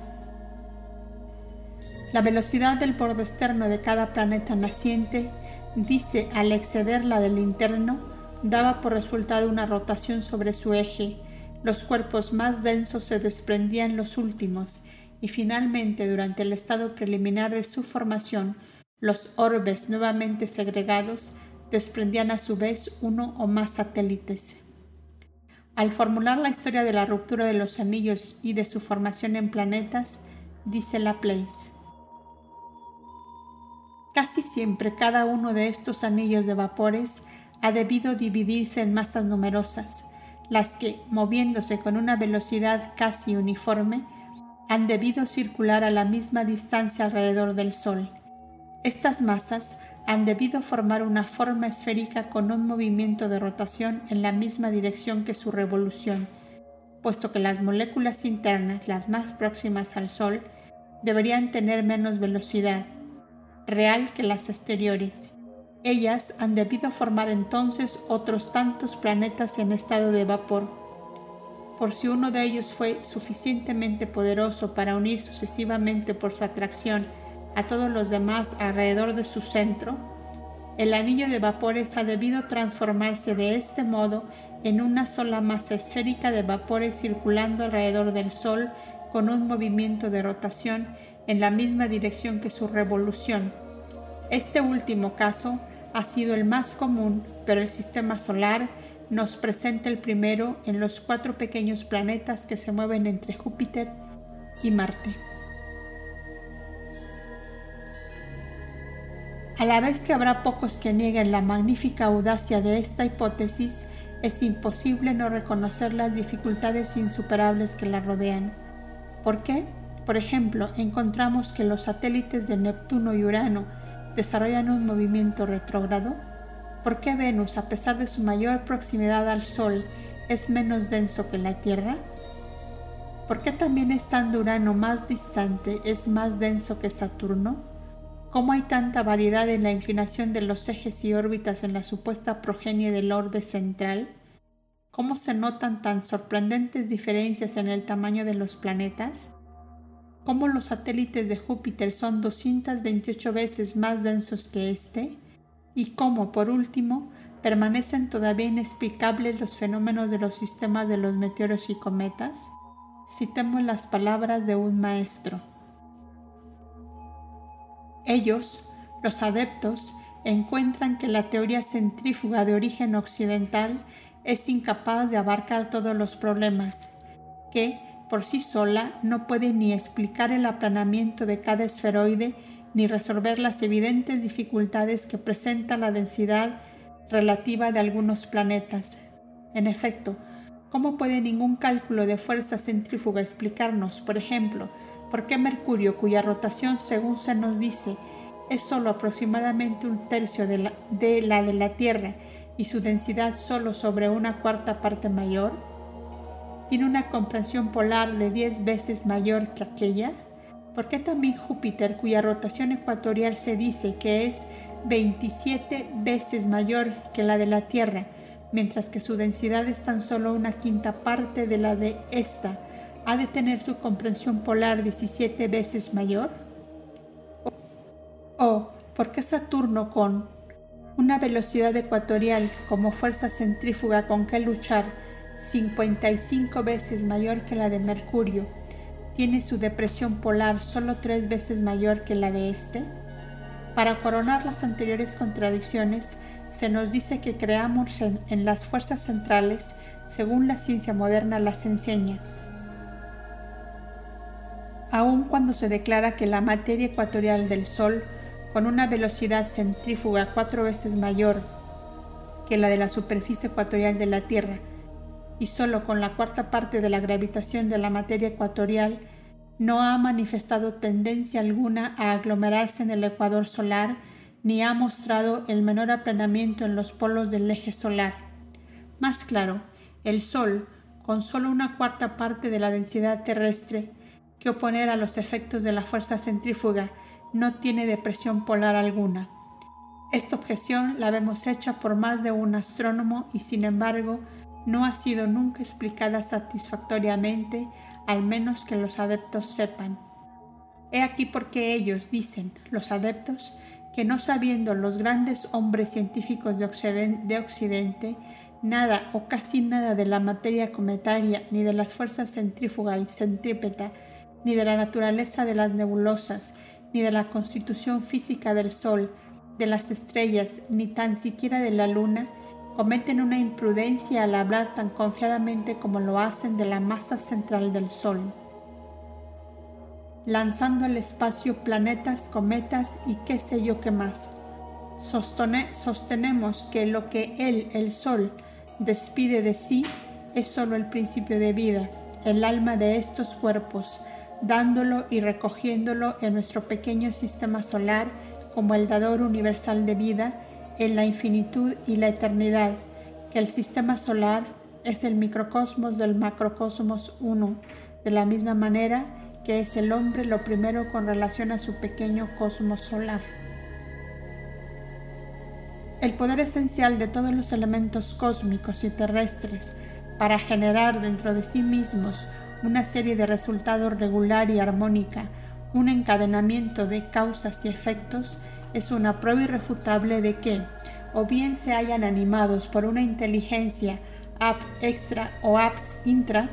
La 2.12 2.22
velocidad 2.22 2.78
del 2.78 2.94
borde 2.94 3.22
externo 3.22 3.70
de 3.70 3.82
cada 3.82 4.14
planeta 4.14 4.56
naciente, 4.56 5.30
dice 5.76 6.28
al 6.34 6.52
exceder 6.52 7.06
la 7.06 7.20
del 7.20 7.38
interno, 7.38 8.00
daba 8.42 8.82
por 8.82 8.94
resultado 8.94 9.48
una 9.48 9.68
rotación 9.68 10.24
sobre 10.24 10.54
su 10.54 10.74
eje, 10.74 11.18
los 11.63 11.84
cuerpos 11.84 12.34
más 12.34 12.63
densos 12.63 13.04
se 13.04 13.19
desprendían 13.19 13.98
los 13.98 14.17
últimos 14.17 14.84
y 15.22 15.28
finalmente 15.28 16.10
durante 16.10 16.43
el 16.43 16.54
estado 16.54 16.95
preliminar 16.95 17.52
de 17.52 17.63
su 17.63 17.84
formación 17.84 18.56
los 19.00 19.32
orbes 19.36 19.89
nuevamente 19.89 20.48
segregados 20.48 21.34
desprendían 21.72 22.32
a 22.32 22.39
su 22.39 22.58
vez 22.58 22.98
uno 23.02 23.36
o 23.38 23.48
más 23.48 23.72
satélites. 23.72 24.58
Al 25.76 25.91
formular 25.93 26.38
la 26.38 26.50
historia 26.50 26.84
de 26.84 26.91
la 26.91 27.06
ruptura 27.06 27.45
de 27.45 27.54
los 27.54 27.80
anillos 27.80 28.38
y 28.41 28.54
de 28.54 28.65
su 28.65 28.80
formación 28.80 29.36
en 29.36 29.50
planetas, 29.50 30.22
dice 30.65 31.00
Laplace. 31.00 31.72
Casi 34.13 34.41
siempre 34.41 34.95
cada 34.95 35.26
uno 35.26 35.54
de 35.54 35.69
estos 35.69 36.04
anillos 36.04 36.45
de 36.45 36.54
vapores 36.54 37.24
ha 37.62 37.72
debido 37.72 38.15
dividirse 38.15 38.82
en 38.82 38.93
masas 38.93 39.26
numerosas, 39.26 40.06
las 40.50 40.76
que, 40.76 41.00
moviéndose 41.10 41.80
con 41.80 41.98
una 41.98 42.16
velocidad 42.16 42.94
casi 42.96 43.36
uniforme, 43.36 44.04
han 44.68 44.88
debido 44.88 45.26
circular 45.26 45.84
a 45.84 45.92
la 45.92 46.06
misma 46.06 46.44
distancia 46.44 47.06
alrededor 47.06 47.54
del 47.54 47.74
Sol. 47.74 48.10
Estas 48.84 49.22
masas 49.22 49.78
han 50.08 50.26
debido 50.26 50.62
formar 50.62 51.04
una 51.04 51.26
forma 51.26 51.68
esférica 51.68 52.30
con 52.30 52.52
un 52.52 52.66
movimiento 52.66 53.30
de 53.30 53.40
rotación 53.40 54.02
en 54.10 54.22
la 54.22 54.32
misma 54.32 54.72
dirección 54.72 55.24
que 55.24 55.34
su 55.34 55.52
revolución, 55.52 56.28
puesto 57.02 57.32
que 57.32 57.40
las 57.40 57.62
moléculas 57.62 58.26
internas, 58.26 58.88
las 58.88 59.10
más 59.10 59.34
próximas 59.34 59.98
al 59.98 60.10
Sol, 60.10 60.42
deberían 61.04 61.52
tener 61.52 61.84
menos 61.84 62.20
velocidad 62.20 62.86
real 63.68 64.12
que 64.14 64.24
las 64.24 64.50
exteriores, 64.50 65.30
ellas 65.84 66.34
han 66.39 66.56
debido 66.56 66.92
formar 66.92 67.30
entonces 67.30 68.00
otros 68.08 68.52
tantos 68.52 68.96
planetas 68.96 69.60
en 69.60 69.72
estado 69.72 70.12
de 70.12 70.26
vapor. 70.26 70.68
Por 71.78 71.94
si 71.94 72.10
uno 72.10 72.32
de 72.32 72.44
ellos 72.44 72.74
fue 72.74 73.04
suficientemente 73.04 74.06
poderoso 74.06 74.74
para 74.74 74.98
unir 74.98 75.22
sucesivamente 75.22 76.13
por 76.13 76.34
su 76.34 76.44
atracción 76.44 77.08
a 77.56 77.63
todos 77.63 77.89
los 77.89 78.10
demás 78.10 78.56
alrededor 78.60 79.15
de 79.15 79.24
su 79.24 79.42
centro, 79.42 79.98
el 80.78 80.94
anillo 80.94 81.28
de 81.30 81.39
vapores 81.39 81.98
ha 81.98 82.04
debido 82.04 82.48
transformarse 82.48 83.36
de 83.36 83.56
este 83.56 83.84
modo 83.84 84.24
en 84.63 84.82
una 84.82 85.06
sola 85.06 85.42
masa 85.42 85.76
esférica 85.76 86.32
de 86.32 86.42
vapores 86.42 87.00
circulando 87.00 87.65
alrededor 87.65 88.12
del 88.12 88.32
Sol 88.32 88.70
con 89.12 89.30
un 89.30 89.48
movimiento 89.48 90.10
de 90.10 90.22
rotación 90.22 90.88
en 91.28 91.39
la 91.39 91.50
misma 91.50 91.88
dirección 91.88 92.39
que 92.39 92.50
su 92.50 92.68
revolución. 92.68 93.54
Este 94.30 94.62
último 94.62 95.13
caso 95.13 95.60
ha 95.93 96.04
sido 96.04 96.34
el 96.34 96.45
más 96.45 96.73
común, 96.73 97.23
pero 97.45 97.62
el 97.62 97.69
sistema 97.69 98.17
solar 98.17 98.69
nos 99.10 99.36
presenta 99.36 99.89
el 99.89 99.97
primero 99.97 100.58
en 100.65 100.80
los 100.80 100.99
cuatro 100.99 101.38
pequeños 101.38 101.84
planetas 101.84 102.45
que 102.45 102.58
se 102.58 102.71
mueven 102.71 103.08
entre 103.08 103.34
Júpiter 103.34 103.89
y 104.63 104.71
Marte. 104.71 105.15
A 109.58 109.65
la 109.65 109.82
vez 109.82 110.02
que 110.02 110.13
habrá 110.13 110.41
pocos 110.41 110.78
que 110.78 110.93
nieguen 110.93 111.32
la 111.32 111.41
magnífica 111.41 112.06
audacia 112.06 112.62
de 112.62 112.78
esta 112.78 113.04
hipótesis, 113.04 113.86
es 114.21 114.41
imposible 114.41 115.13
no 115.13 115.28
reconocer 115.28 115.93
las 115.93 116.15
dificultades 116.15 116.95
insuperables 116.95 117.75
que 117.75 117.86
la 117.86 117.99
rodean. 117.99 118.54
¿Por 119.23 119.43
qué? 119.43 119.65
Por 120.06 120.15
ejemplo, 120.17 120.69
encontramos 120.78 121.52
que 121.52 121.63
los 121.63 121.84
satélites 121.84 122.47
de 122.47 122.58
Neptuno 122.58 123.13
y 123.13 123.23
Urano 123.23 123.65
desarrollan 124.19 124.69
un 124.69 124.86
movimiento 124.86 125.45
retrógrado? 125.45 126.13
¿Por 126.84 126.99
qué 126.99 127.15
Venus, 127.15 127.58
a 127.58 127.69
pesar 127.69 127.97
de 127.97 128.05
su 128.05 128.21
mayor 128.21 128.65
proximidad 128.65 129.29
al 129.29 129.41
Sol, 129.41 129.86
es 130.27 130.49
menos 130.49 130.89
denso 130.89 131.29
que 131.29 131.38
la 131.38 131.62
Tierra? 131.62 131.95
¿Por 133.29 133.39
qué 133.39 133.53
también 133.53 133.91
estando 133.91 134.39
Urano 134.39 134.73
más 134.73 135.08
distante 135.08 135.79
es 135.86 136.10
más 136.10 136.38
denso 136.38 136.79
que 136.79 136.89
Saturno? 136.89 137.63
¿Cómo 138.29 138.51
hay 138.51 138.63
tanta 138.63 139.03
variedad 139.03 139.47
en 139.47 139.63
la 139.63 139.71
inclinación 139.71 140.34
de 140.34 140.41
los 140.41 140.67
ejes 140.67 141.05
y 141.05 141.13
órbitas 141.13 141.63
en 141.63 141.71
la 141.71 141.84
supuesta 141.84 142.41
progenie 142.41 142.91
del 142.91 143.13
orbe 143.13 143.41
central? 143.41 144.10
¿Cómo 144.91 145.15
se 145.15 145.34
notan 145.34 145.82
tan 145.82 146.03
sorprendentes 146.03 146.89
diferencias 146.89 147.55
en 147.55 147.69
el 147.69 147.86
tamaño 147.86 148.25
de 148.25 148.34
los 148.34 148.58
planetas? 148.58 149.32
Cómo 150.23 150.47
los 150.47 150.65
satélites 150.65 151.27
de 151.27 151.38
Júpiter 151.38 151.91
son 151.91 152.21
228 152.21 153.34
veces 153.34 153.75
más 153.75 154.03
densos 154.03 154.47
que 154.47 154.69
este 154.69 155.17
y 155.75 155.91
cómo, 155.91 156.32
por 156.32 156.49
último, 156.49 157.10
permanecen 157.41 158.10
todavía 158.10 158.47
inexplicables 158.47 159.39
los 159.39 159.58
fenómenos 159.58 160.10
de 160.10 160.17
los 160.17 160.36
sistemas 160.36 160.88
de 160.88 160.97
los 160.97 161.13
meteoros 161.13 161.69
y 161.69 161.75
cometas, 161.75 162.49
citemos 163.17 163.63
las 163.63 163.88
palabras 163.88 164.45
de 164.45 164.55
un 164.55 164.79
maestro. 164.79 165.39
Ellos, 168.05 168.63
los 169.03 169.21
adeptos, 169.23 169.93
encuentran 170.25 170.97
que 170.97 171.08
la 171.08 171.29
teoría 171.29 171.63
centrífuga 171.63 172.43
de 172.43 172.55
origen 172.55 172.95
occidental 172.95 173.86
es 174.23 174.49
incapaz 174.49 175.10
de 175.10 175.17
abarcar 175.17 175.69
todos 175.69 175.95
los 175.95 176.15
problemas, 176.15 176.89
que, 177.51 177.79
por 178.10 178.24
sí 178.26 178.39
sola 178.39 178.93
no 179.04 179.28
puede 179.28 179.54
ni 179.54 179.72
explicar 179.74 180.32
el 180.32 180.45
aplanamiento 180.45 181.26
de 181.26 181.41
cada 181.41 181.63
esferoide 181.63 182.34
ni 182.74 182.88
resolver 182.88 183.39
las 183.39 183.62
evidentes 183.62 184.22
dificultades 184.22 185.06
que 185.06 185.17
presenta 185.17 185.78
la 185.78 185.91
densidad 185.91 186.62
relativa 187.10 187.72
de 187.72 187.80
algunos 187.80 188.28
planetas. 188.28 188.98
En 189.54 189.67
efecto, 189.67 190.15
¿cómo 190.69 190.98
puede 190.98 191.22
ningún 191.22 191.56
cálculo 191.56 192.06
de 192.06 192.17
fuerza 192.17 192.58
centrífuga 192.58 193.22
explicarnos, 193.22 194.02
por 194.02 194.17
ejemplo, 194.17 194.69
por 195.10 195.26
qué 195.26 195.38
Mercurio, 195.38 195.98
cuya 195.98 196.22
rotación, 196.22 196.80
según 196.80 197.17
se 197.17 197.34
nos 197.34 197.58
dice, 197.58 197.98
es 198.50 198.62
solo 198.62 198.91
aproximadamente 198.91 199.88
un 199.88 200.08
tercio 200.08 200.48
de 200.48 200.58
la, 200.60 200.74
de 200.91 201.54
la 201.54 201.69
Tierra 201.69 202.15
y 202.58 202.65
su 202.65 202.82
densidad 202.82 203.36
solo 203.36 203.74
sobre 203.74 204.10
una 204.10 204.41
cuarta 204.41 204.82
parte 204.82 205.10
mayor, 205.10 205.54
tiene 206.69 206.86
una 206.86 207.10
comprensión 207.10 207.69
polar 207.69 208.17
de 208.17 208.29
10 208.29 208.63
veces 208.63 209.05
mayor 209.05 209.49
que 209.49 209.63
aquella, 209.63 210.12
¿por 210.75 210.88
qué 210.88 210.99
también 210.99 211.36
Júpiter, 211.36 211.97
cuya 211.97 212.21
rotación 212.21 212.71
ecuatorial 212.71 213.34
se 213.34 213.58
dice 213.58 213.95
que 213.99 214.27
es 214.27 214.43
27 214.86 215.89
veces 215.95 216.45
mayor 216.45 216.93
que 217.13 217.23
la 217.23 217.38
de 217.38 217.47
la 217.47 217.62
Tierra, 217.62 218.05
mientras 218.51 218.88
que 218.88 219.01
su 219.01 219.17
densidad 219.17 219.67
es 219.67 219.79
tan 219.79 220.01
solo 220.01 220.34
una 220.34 220.53
quinta 220.53 220.93
parte 221.03 221.47
de 221.47 221.58
la 221.58 221.75
de 221.75 221.97
esta, 222.12 222.58
ha 223.05 223.17
de 223.17 223.27
tener 223.27 223.62
su 223.62 223.79
comprensión 223.79 224.39
polar 224.41 224.84
17 224.84 225.47
veces 225.47 225.93
mayor? 225.93 226.29
¿O 228.38 228.69
por 228.95 229.12
qué 229.12 229.23
Saturno 229.23 229.89
con 229.89 230.29
una 230.97 231.17
velocidad 231.17 231.75
ecuatorial 231.75 232.49
como 232.67 232.91
fuerza 232.91 233.29
centrífuga 233.29 234.05
con 234.08 234.27
que 234.27 234.39
luchar 234.39 234.86
55 235.39 236.63
veces 236.63 237.04
mayor 237.04 237.41
que 237.41 237.56
la 237.56 237.69
de 237.69 237.80
Mercurio 237.80 238.45
tiene 239.15 239.41
su 239.41 239.58
depresión 239.58 240.21
polar 240.21 240.62
solo 240.62 240.97
tres 240.97 241.28
veces 241.28 241.62
mayor 241.62 242.04
que 242.04 242.13
la 242.15 242.32
de 242.32 242.49
este? 242.49 242.84
Para 243.73 243.97
coronar 243.99 244.45
las 244.45 244.63
anteriores 244.63 245.15
contradicciones, 245.15 246.17
se 246.49 246.69
nos 246.69 246.91
dice 246.91 247.21
que 247.21 247.38
creamos 247.38 248.02
en, 248.02 248.19
en 248.30 248.45
las 248.45 248.65
fuerzas 248.65 249.02
centrales 249.02 249.75
según 250.08 250.47
la 250.47 250.58
ciencia 250.58 250.93
moderna 250.93 251.39
las 251.39 251.65
enseña, 251.65 252.19
aun 254.91 255.23
cuando 255.23 255.54
se 255.54 255.69
declara 255.69 256.15
que 256.15 256.25
la 256.25 256.41
materia 256.41 256.88
ecuatorial 256.88 257.47
del 257.47 257.65
Sol, 257.65 258.04
con 258.54 258.65
una 258.65 258.88
velocidad 258.88 259.47
centrífuga 259.47 260.34
cuatro 260.34 260.63
veces 260.63 260.95
mayor 260.95 261.41
que 262.47 262.58
la 262.58 262.67
de 262.67 262.78
la 262.78 262.89
superficie 262.89 263.49
ecuatorial 263.49 263.99
de 263.99 264.08
la 264.08 264.21
Tierra, 264.21 264.58
y 265.39 265.47
solo 265.47 265.86
con 265.86 266.02
la 266.02 266.15
cuarta 266.15 266.52
parte 266.52 266.82
de 266.82 266.89
la 266.89 266.99
gravitación 266.99 267.69
de 267.69 267.78
la 267.78 267.89
materia 267.89 268.28
ecuatorial, 268.28 268.99
no 269.58 269.82
ha 269.82 269.97
manifestado 269.97 270.75
tendencia 270.75 271.41
alguna 271.41 271.95
a 271.97 272.13
aglomerarse 272.13 272.84
en 272.84 272.91
el 272.91 273.04
ecuador 273.04 273.47
solar, 273.47 273.97
ni 274.43 274.62
ha 274.62 274.73
mostrado 274.73 275.43
el 275.47 275.62
menor 275.62 275.91
aplanamiento 275.91 276.65
en 276.65 276.75
los 276.75 276.91
polos 276.91 277.30
del 277.30 277.49
eje 277.52 277.71
solar. 277.71 278.13
Más 278.99 279.25
claro, 279.25 279.62
el 280.04 280.21
Sol, 280.21 280.67
con 281.04 281.21
solo 281.21 281.49
una 281.49 281.78
cuarta 281.78 282.15
parte 282.17 282.49
de 282.49 282.60
la 282.60 282.71
densidad 282.71 283.23
terrestre, 283.23 283.91
que 284.39 284.49
oponer 284.49 284.89
a 284.89 284.95
los 284.95 285.17
efectos 285.17 285.63
de 285.63 285.73
la 285.73 285.84
fuerza 285.84 286.17
centrífuga 286.17 286.89
no 287.34 287.56
tiene 287.56 287.86
depresión 287.86 288.45
polar 288.45 288.75
alguna. 288.75 289.28
Esta 290.12 290.36
objeción 290.36 290.95
la 290.99 291.12
vemos 291.12 291.45
hecha 291.45 291.80
por 291.80 291.95
más 291.95 292.23
de 292.23 292.32
un 292.32 292.56
astrónomo 292.56 293.30
y 293.34 293.39
sin 293.39 293.63
embargo 293.63 294.21
no 294.69 294.86
ha 294.86 294.95
sido 294.95 295.27
nunca 295.27 295.62
explicada 295.62 296.21
satisfactoriamente, 296.21 297.67
al 298.08 298.21
menos 298.23 298.65
que 298.65 298.75
los 298.75 298.99
adeptos 298.99 299.47
sepan. 299.47 299.99
He 300.91 301.01
aquí 301.01 301.25
porque 301.25 301.73
ellos 301.73 302.10
dicen, 302.12 302.51
los 302.71 302.91
adeptos, 302.91 303.58
que 303.95 304.05
no 304.05 304.19
sabiendo 304.19 304.75
los 304.75 304.97
grandes 304.97 305.49
hombres 305.51 305.91
científicos 305.91 306.58
de 306.58 306.65
Occidente, 306.65 308.15
nada 308.62 309.10
o 309.13 309.27
casi 309.27 309.62
nada 309.62 309.95
de 309.95 310.05
la 310.05 310.19
materia 310.19 310.71
cometaria 310.71 311.43
ni 311.51 311.63
de 311.63 311.73
las 311.73 311.93
fuerzas 311.93 312.32
centrífuga 312.32 312.97
y 312.97 313.05
centrípeta 313.05 313.91
ni 314.43 314.55
de 314.55 314.65
la 314.65 314.77
naturaleza 314.77 315.45
de 315.45 315.55
las 315.55 315.73
nebulosas, 315.73 316.53
ni 316.93 317.01
de 317.01 317.12
la 317.12 317.29
constitución 317.29 318.01
física 318.01 318.53
del 318.53 318.71
Sol, 318.71 319.13
de 319.58 319.65
las 319.65 319.91
estrellas, 319.91 320.62
ni 320.69 320.88
tan 320.88 321.17
siquiera 321.17 321.60
de 321.60 321.71
la 321.71 321.88
Luna, 321.88 322.29
cometen 322.80 323.20
una 323.20 323.38
imprudencia 323.38 324.24
al 324.24 324.34
hablar 324.36 324.74
tan 324.74 324.88
confiadamente 324.88 325.76
como 325.76 326.00
lo 326.00 326.18
hacen 326.18 326.56
de 326.56 326.63
la 326.63 326.80
masa 326.80 327.18
central 327.18 327.74
del 327.74 327.89
Sol, 327.89 328.32
lanzando 330.26 330.86
al 330.86 330.96
espacio 330.96 331.58
planetas, 331.65 332.30
cometas 332.32 332.98
y 333.06 333.15
qué 333.26 333.38
sé 333.38 333.62
yo 333.62 333.82
qué 333.82 333.92
más. 333.92 334.32
sostenemos 335.02 336.70
que 336.72 336.86
lo 336.86 337.10
que 337.10 337.36
él, 337.38 337.68
el 337.74 337.92
Sol, 337.92 338.32
despide 338.80 339.42
de 339.42 339.56
sí 339.56 339.86
es 340.34 340.48
sólo 340.48 340.78
el 340.78 340.86
principio 340.86 341.38
de 341.38 341.52
vida, 341.52 341.89
el 342.24 342.46
alma 342.46 342.78
de 342.78 342.96
estos 342.96 343.36
cuerpos, 343.36 344.00
dándolo 344.42 345.04
y 345.10 345.20
recogiéndolo 345.20 346.15
en 346.22 346.34
nuestro 346.34 346.62
pequeño 346.62 347.12
sistema 347.12 347.62
solar 347.62 348.08
como 348.56 348.74
el 348.74 348.88
dador 348.88 349.22
universal 349.22 349.86
de 349.86 349.96
vida 349.96 350.46
en 350.80 350.96
la 350.96 351.06
infinitud 351.06 351.76
y 351.86 351.98
la 351.98 352.08
eternidad, 352.08 352.72
que 353.32 353.39
el 353.39 353.48
sistema 353.48 353.98
solar 353.98 354.44
es 354.84 355.04
el 355.04 355.15
microcosmos 355.15 355.98
del 355.98 356.15
macrocosmos 356.15 357.15
uno, 357.20 357.62
de 358.04 358.12
la 358.12 358.26
misma 358.26 358.56
manera 358.56 359.06
que 359.44 359.60
es 359.62 359.78
el 359.78 359.92
hombre 359.92 360.26
lo 360.26 360.44
primero 360.44 360.92
con 360.92 361.06
relación 361.06 361.52
a 361.52 361.60
su 361.60 361.76
pequeño 361.80 362.28
cosmos 362.38 362.82
solar. 362.82 363.22
El 366.02 366.13
poder 366.13 366.39
esencial 366.39 366.98
de 366.98 367.08
todos 367.08 367.34
los 367.36 367.52
elementos 367.52 368.13
cósmicos 368.13 368.84
y 368.84 368.89
terrestres 368.89 369.74
para 370.18 370.39
generar 370.39 371.02
dentro 371.02 371.34
de 371.34 371.44
sí 371.44 371.62
mismos 371.62 372.28
una 372.63 372.84
serie 372.84 373.15
de 373.15 373.26
resultados 373.26 374.00
regular 374.00 374.50
y 374.50 374.60
armónica, 374.60 375.26
un 375.74 375.89
encadenamiento 375.89 376.88
de 376.88 377.10
causas 377.10 377.65
y 377.65 377.70
efectos, 377.70 378.38
es 378.73 378.91
una 378.91 379.19
prueba 379.19 379.43
irrefutable 379.43 380.21
de 380.21 380.39
que, 380.39 380.62
o 381.13 381.25
bien 381.25 381.55
se 381.55 381.73
hayan 381.73 382.03
animados 382.03 382.67
por 382.67 382.86
una 382.86 383.01
inteligencia 383.01 383.99
ab 384.39 384.58
extra 384.82 385.32
o 385.41 385.58
abs 385.58 385.97
intra, 386.05 386.49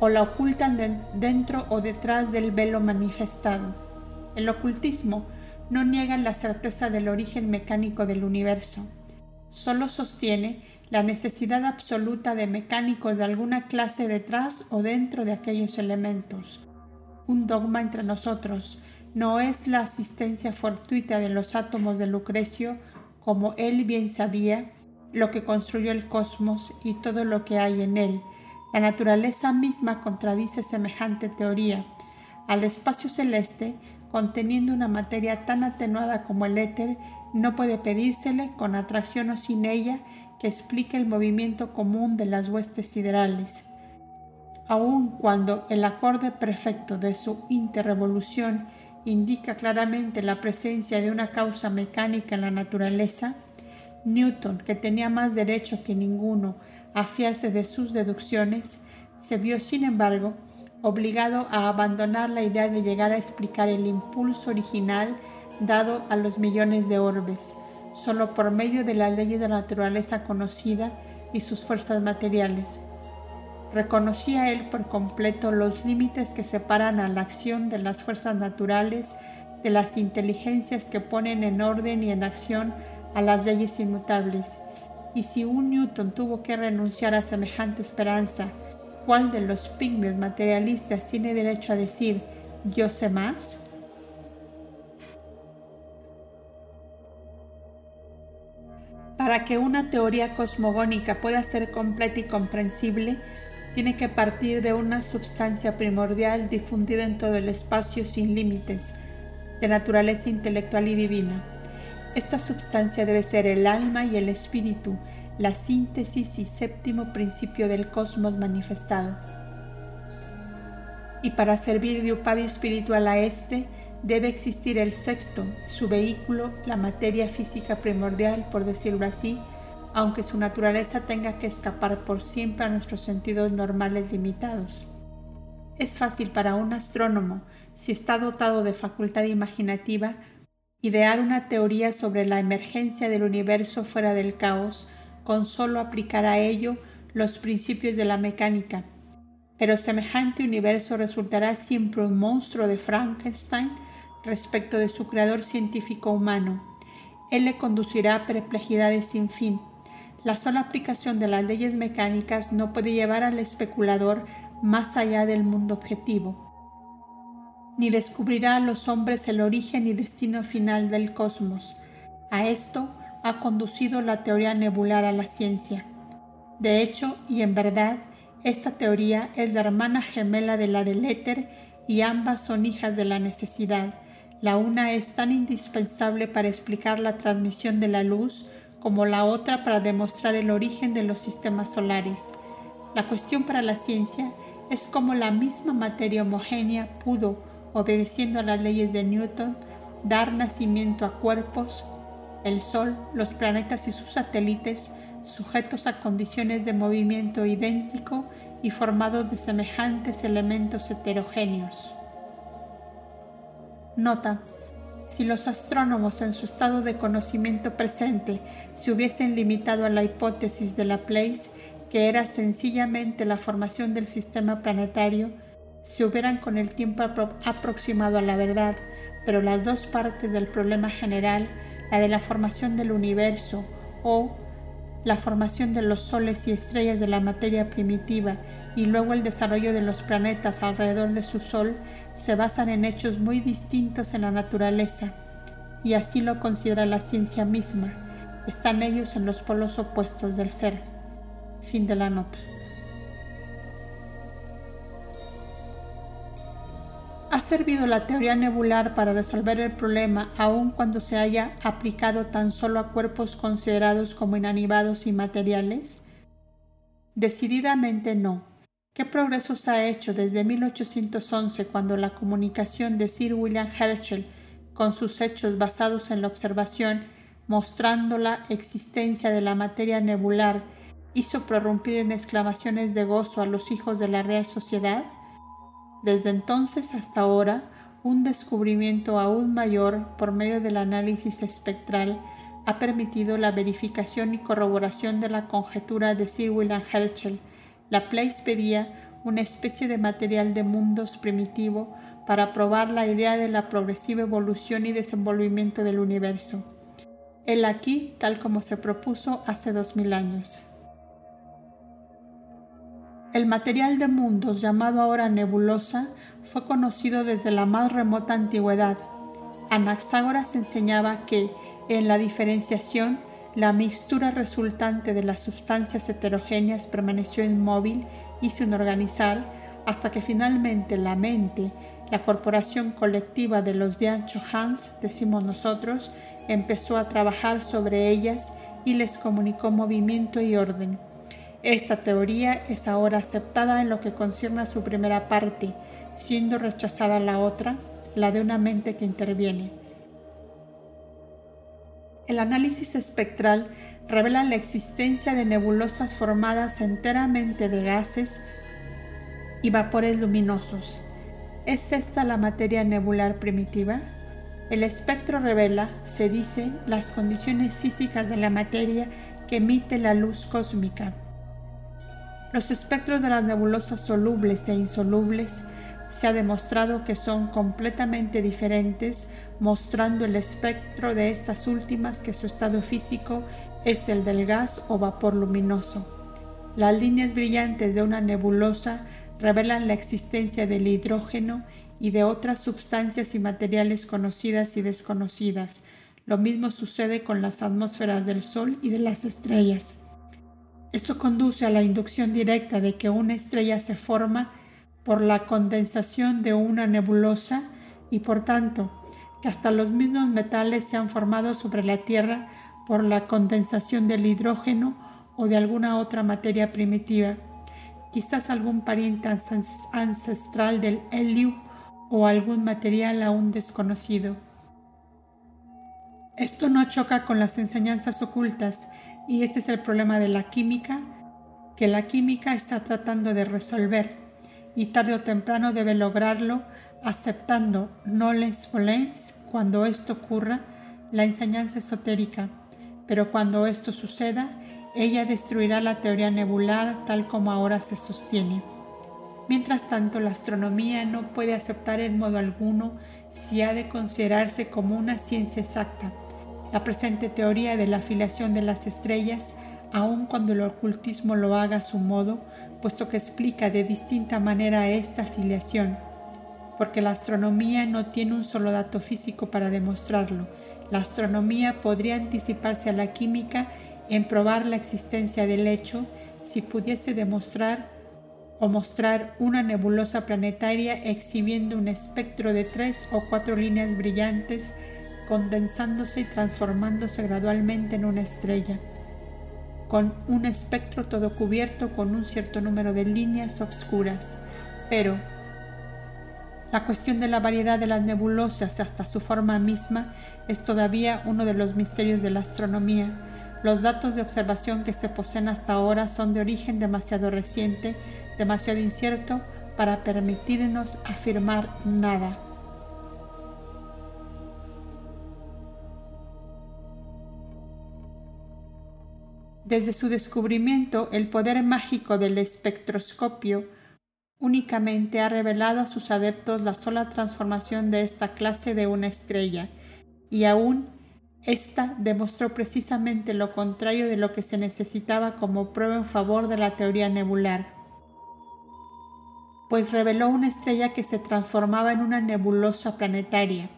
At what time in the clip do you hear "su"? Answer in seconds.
47.14-47.44, 125.66-125.88, 130.22-130.38, 154.88-155.06, 216.32-216.46, 241.22-241.40, 344.66-344.82, 382.34-382.46, 461.82-461.98, 499.04-499.20, 519.94-520.10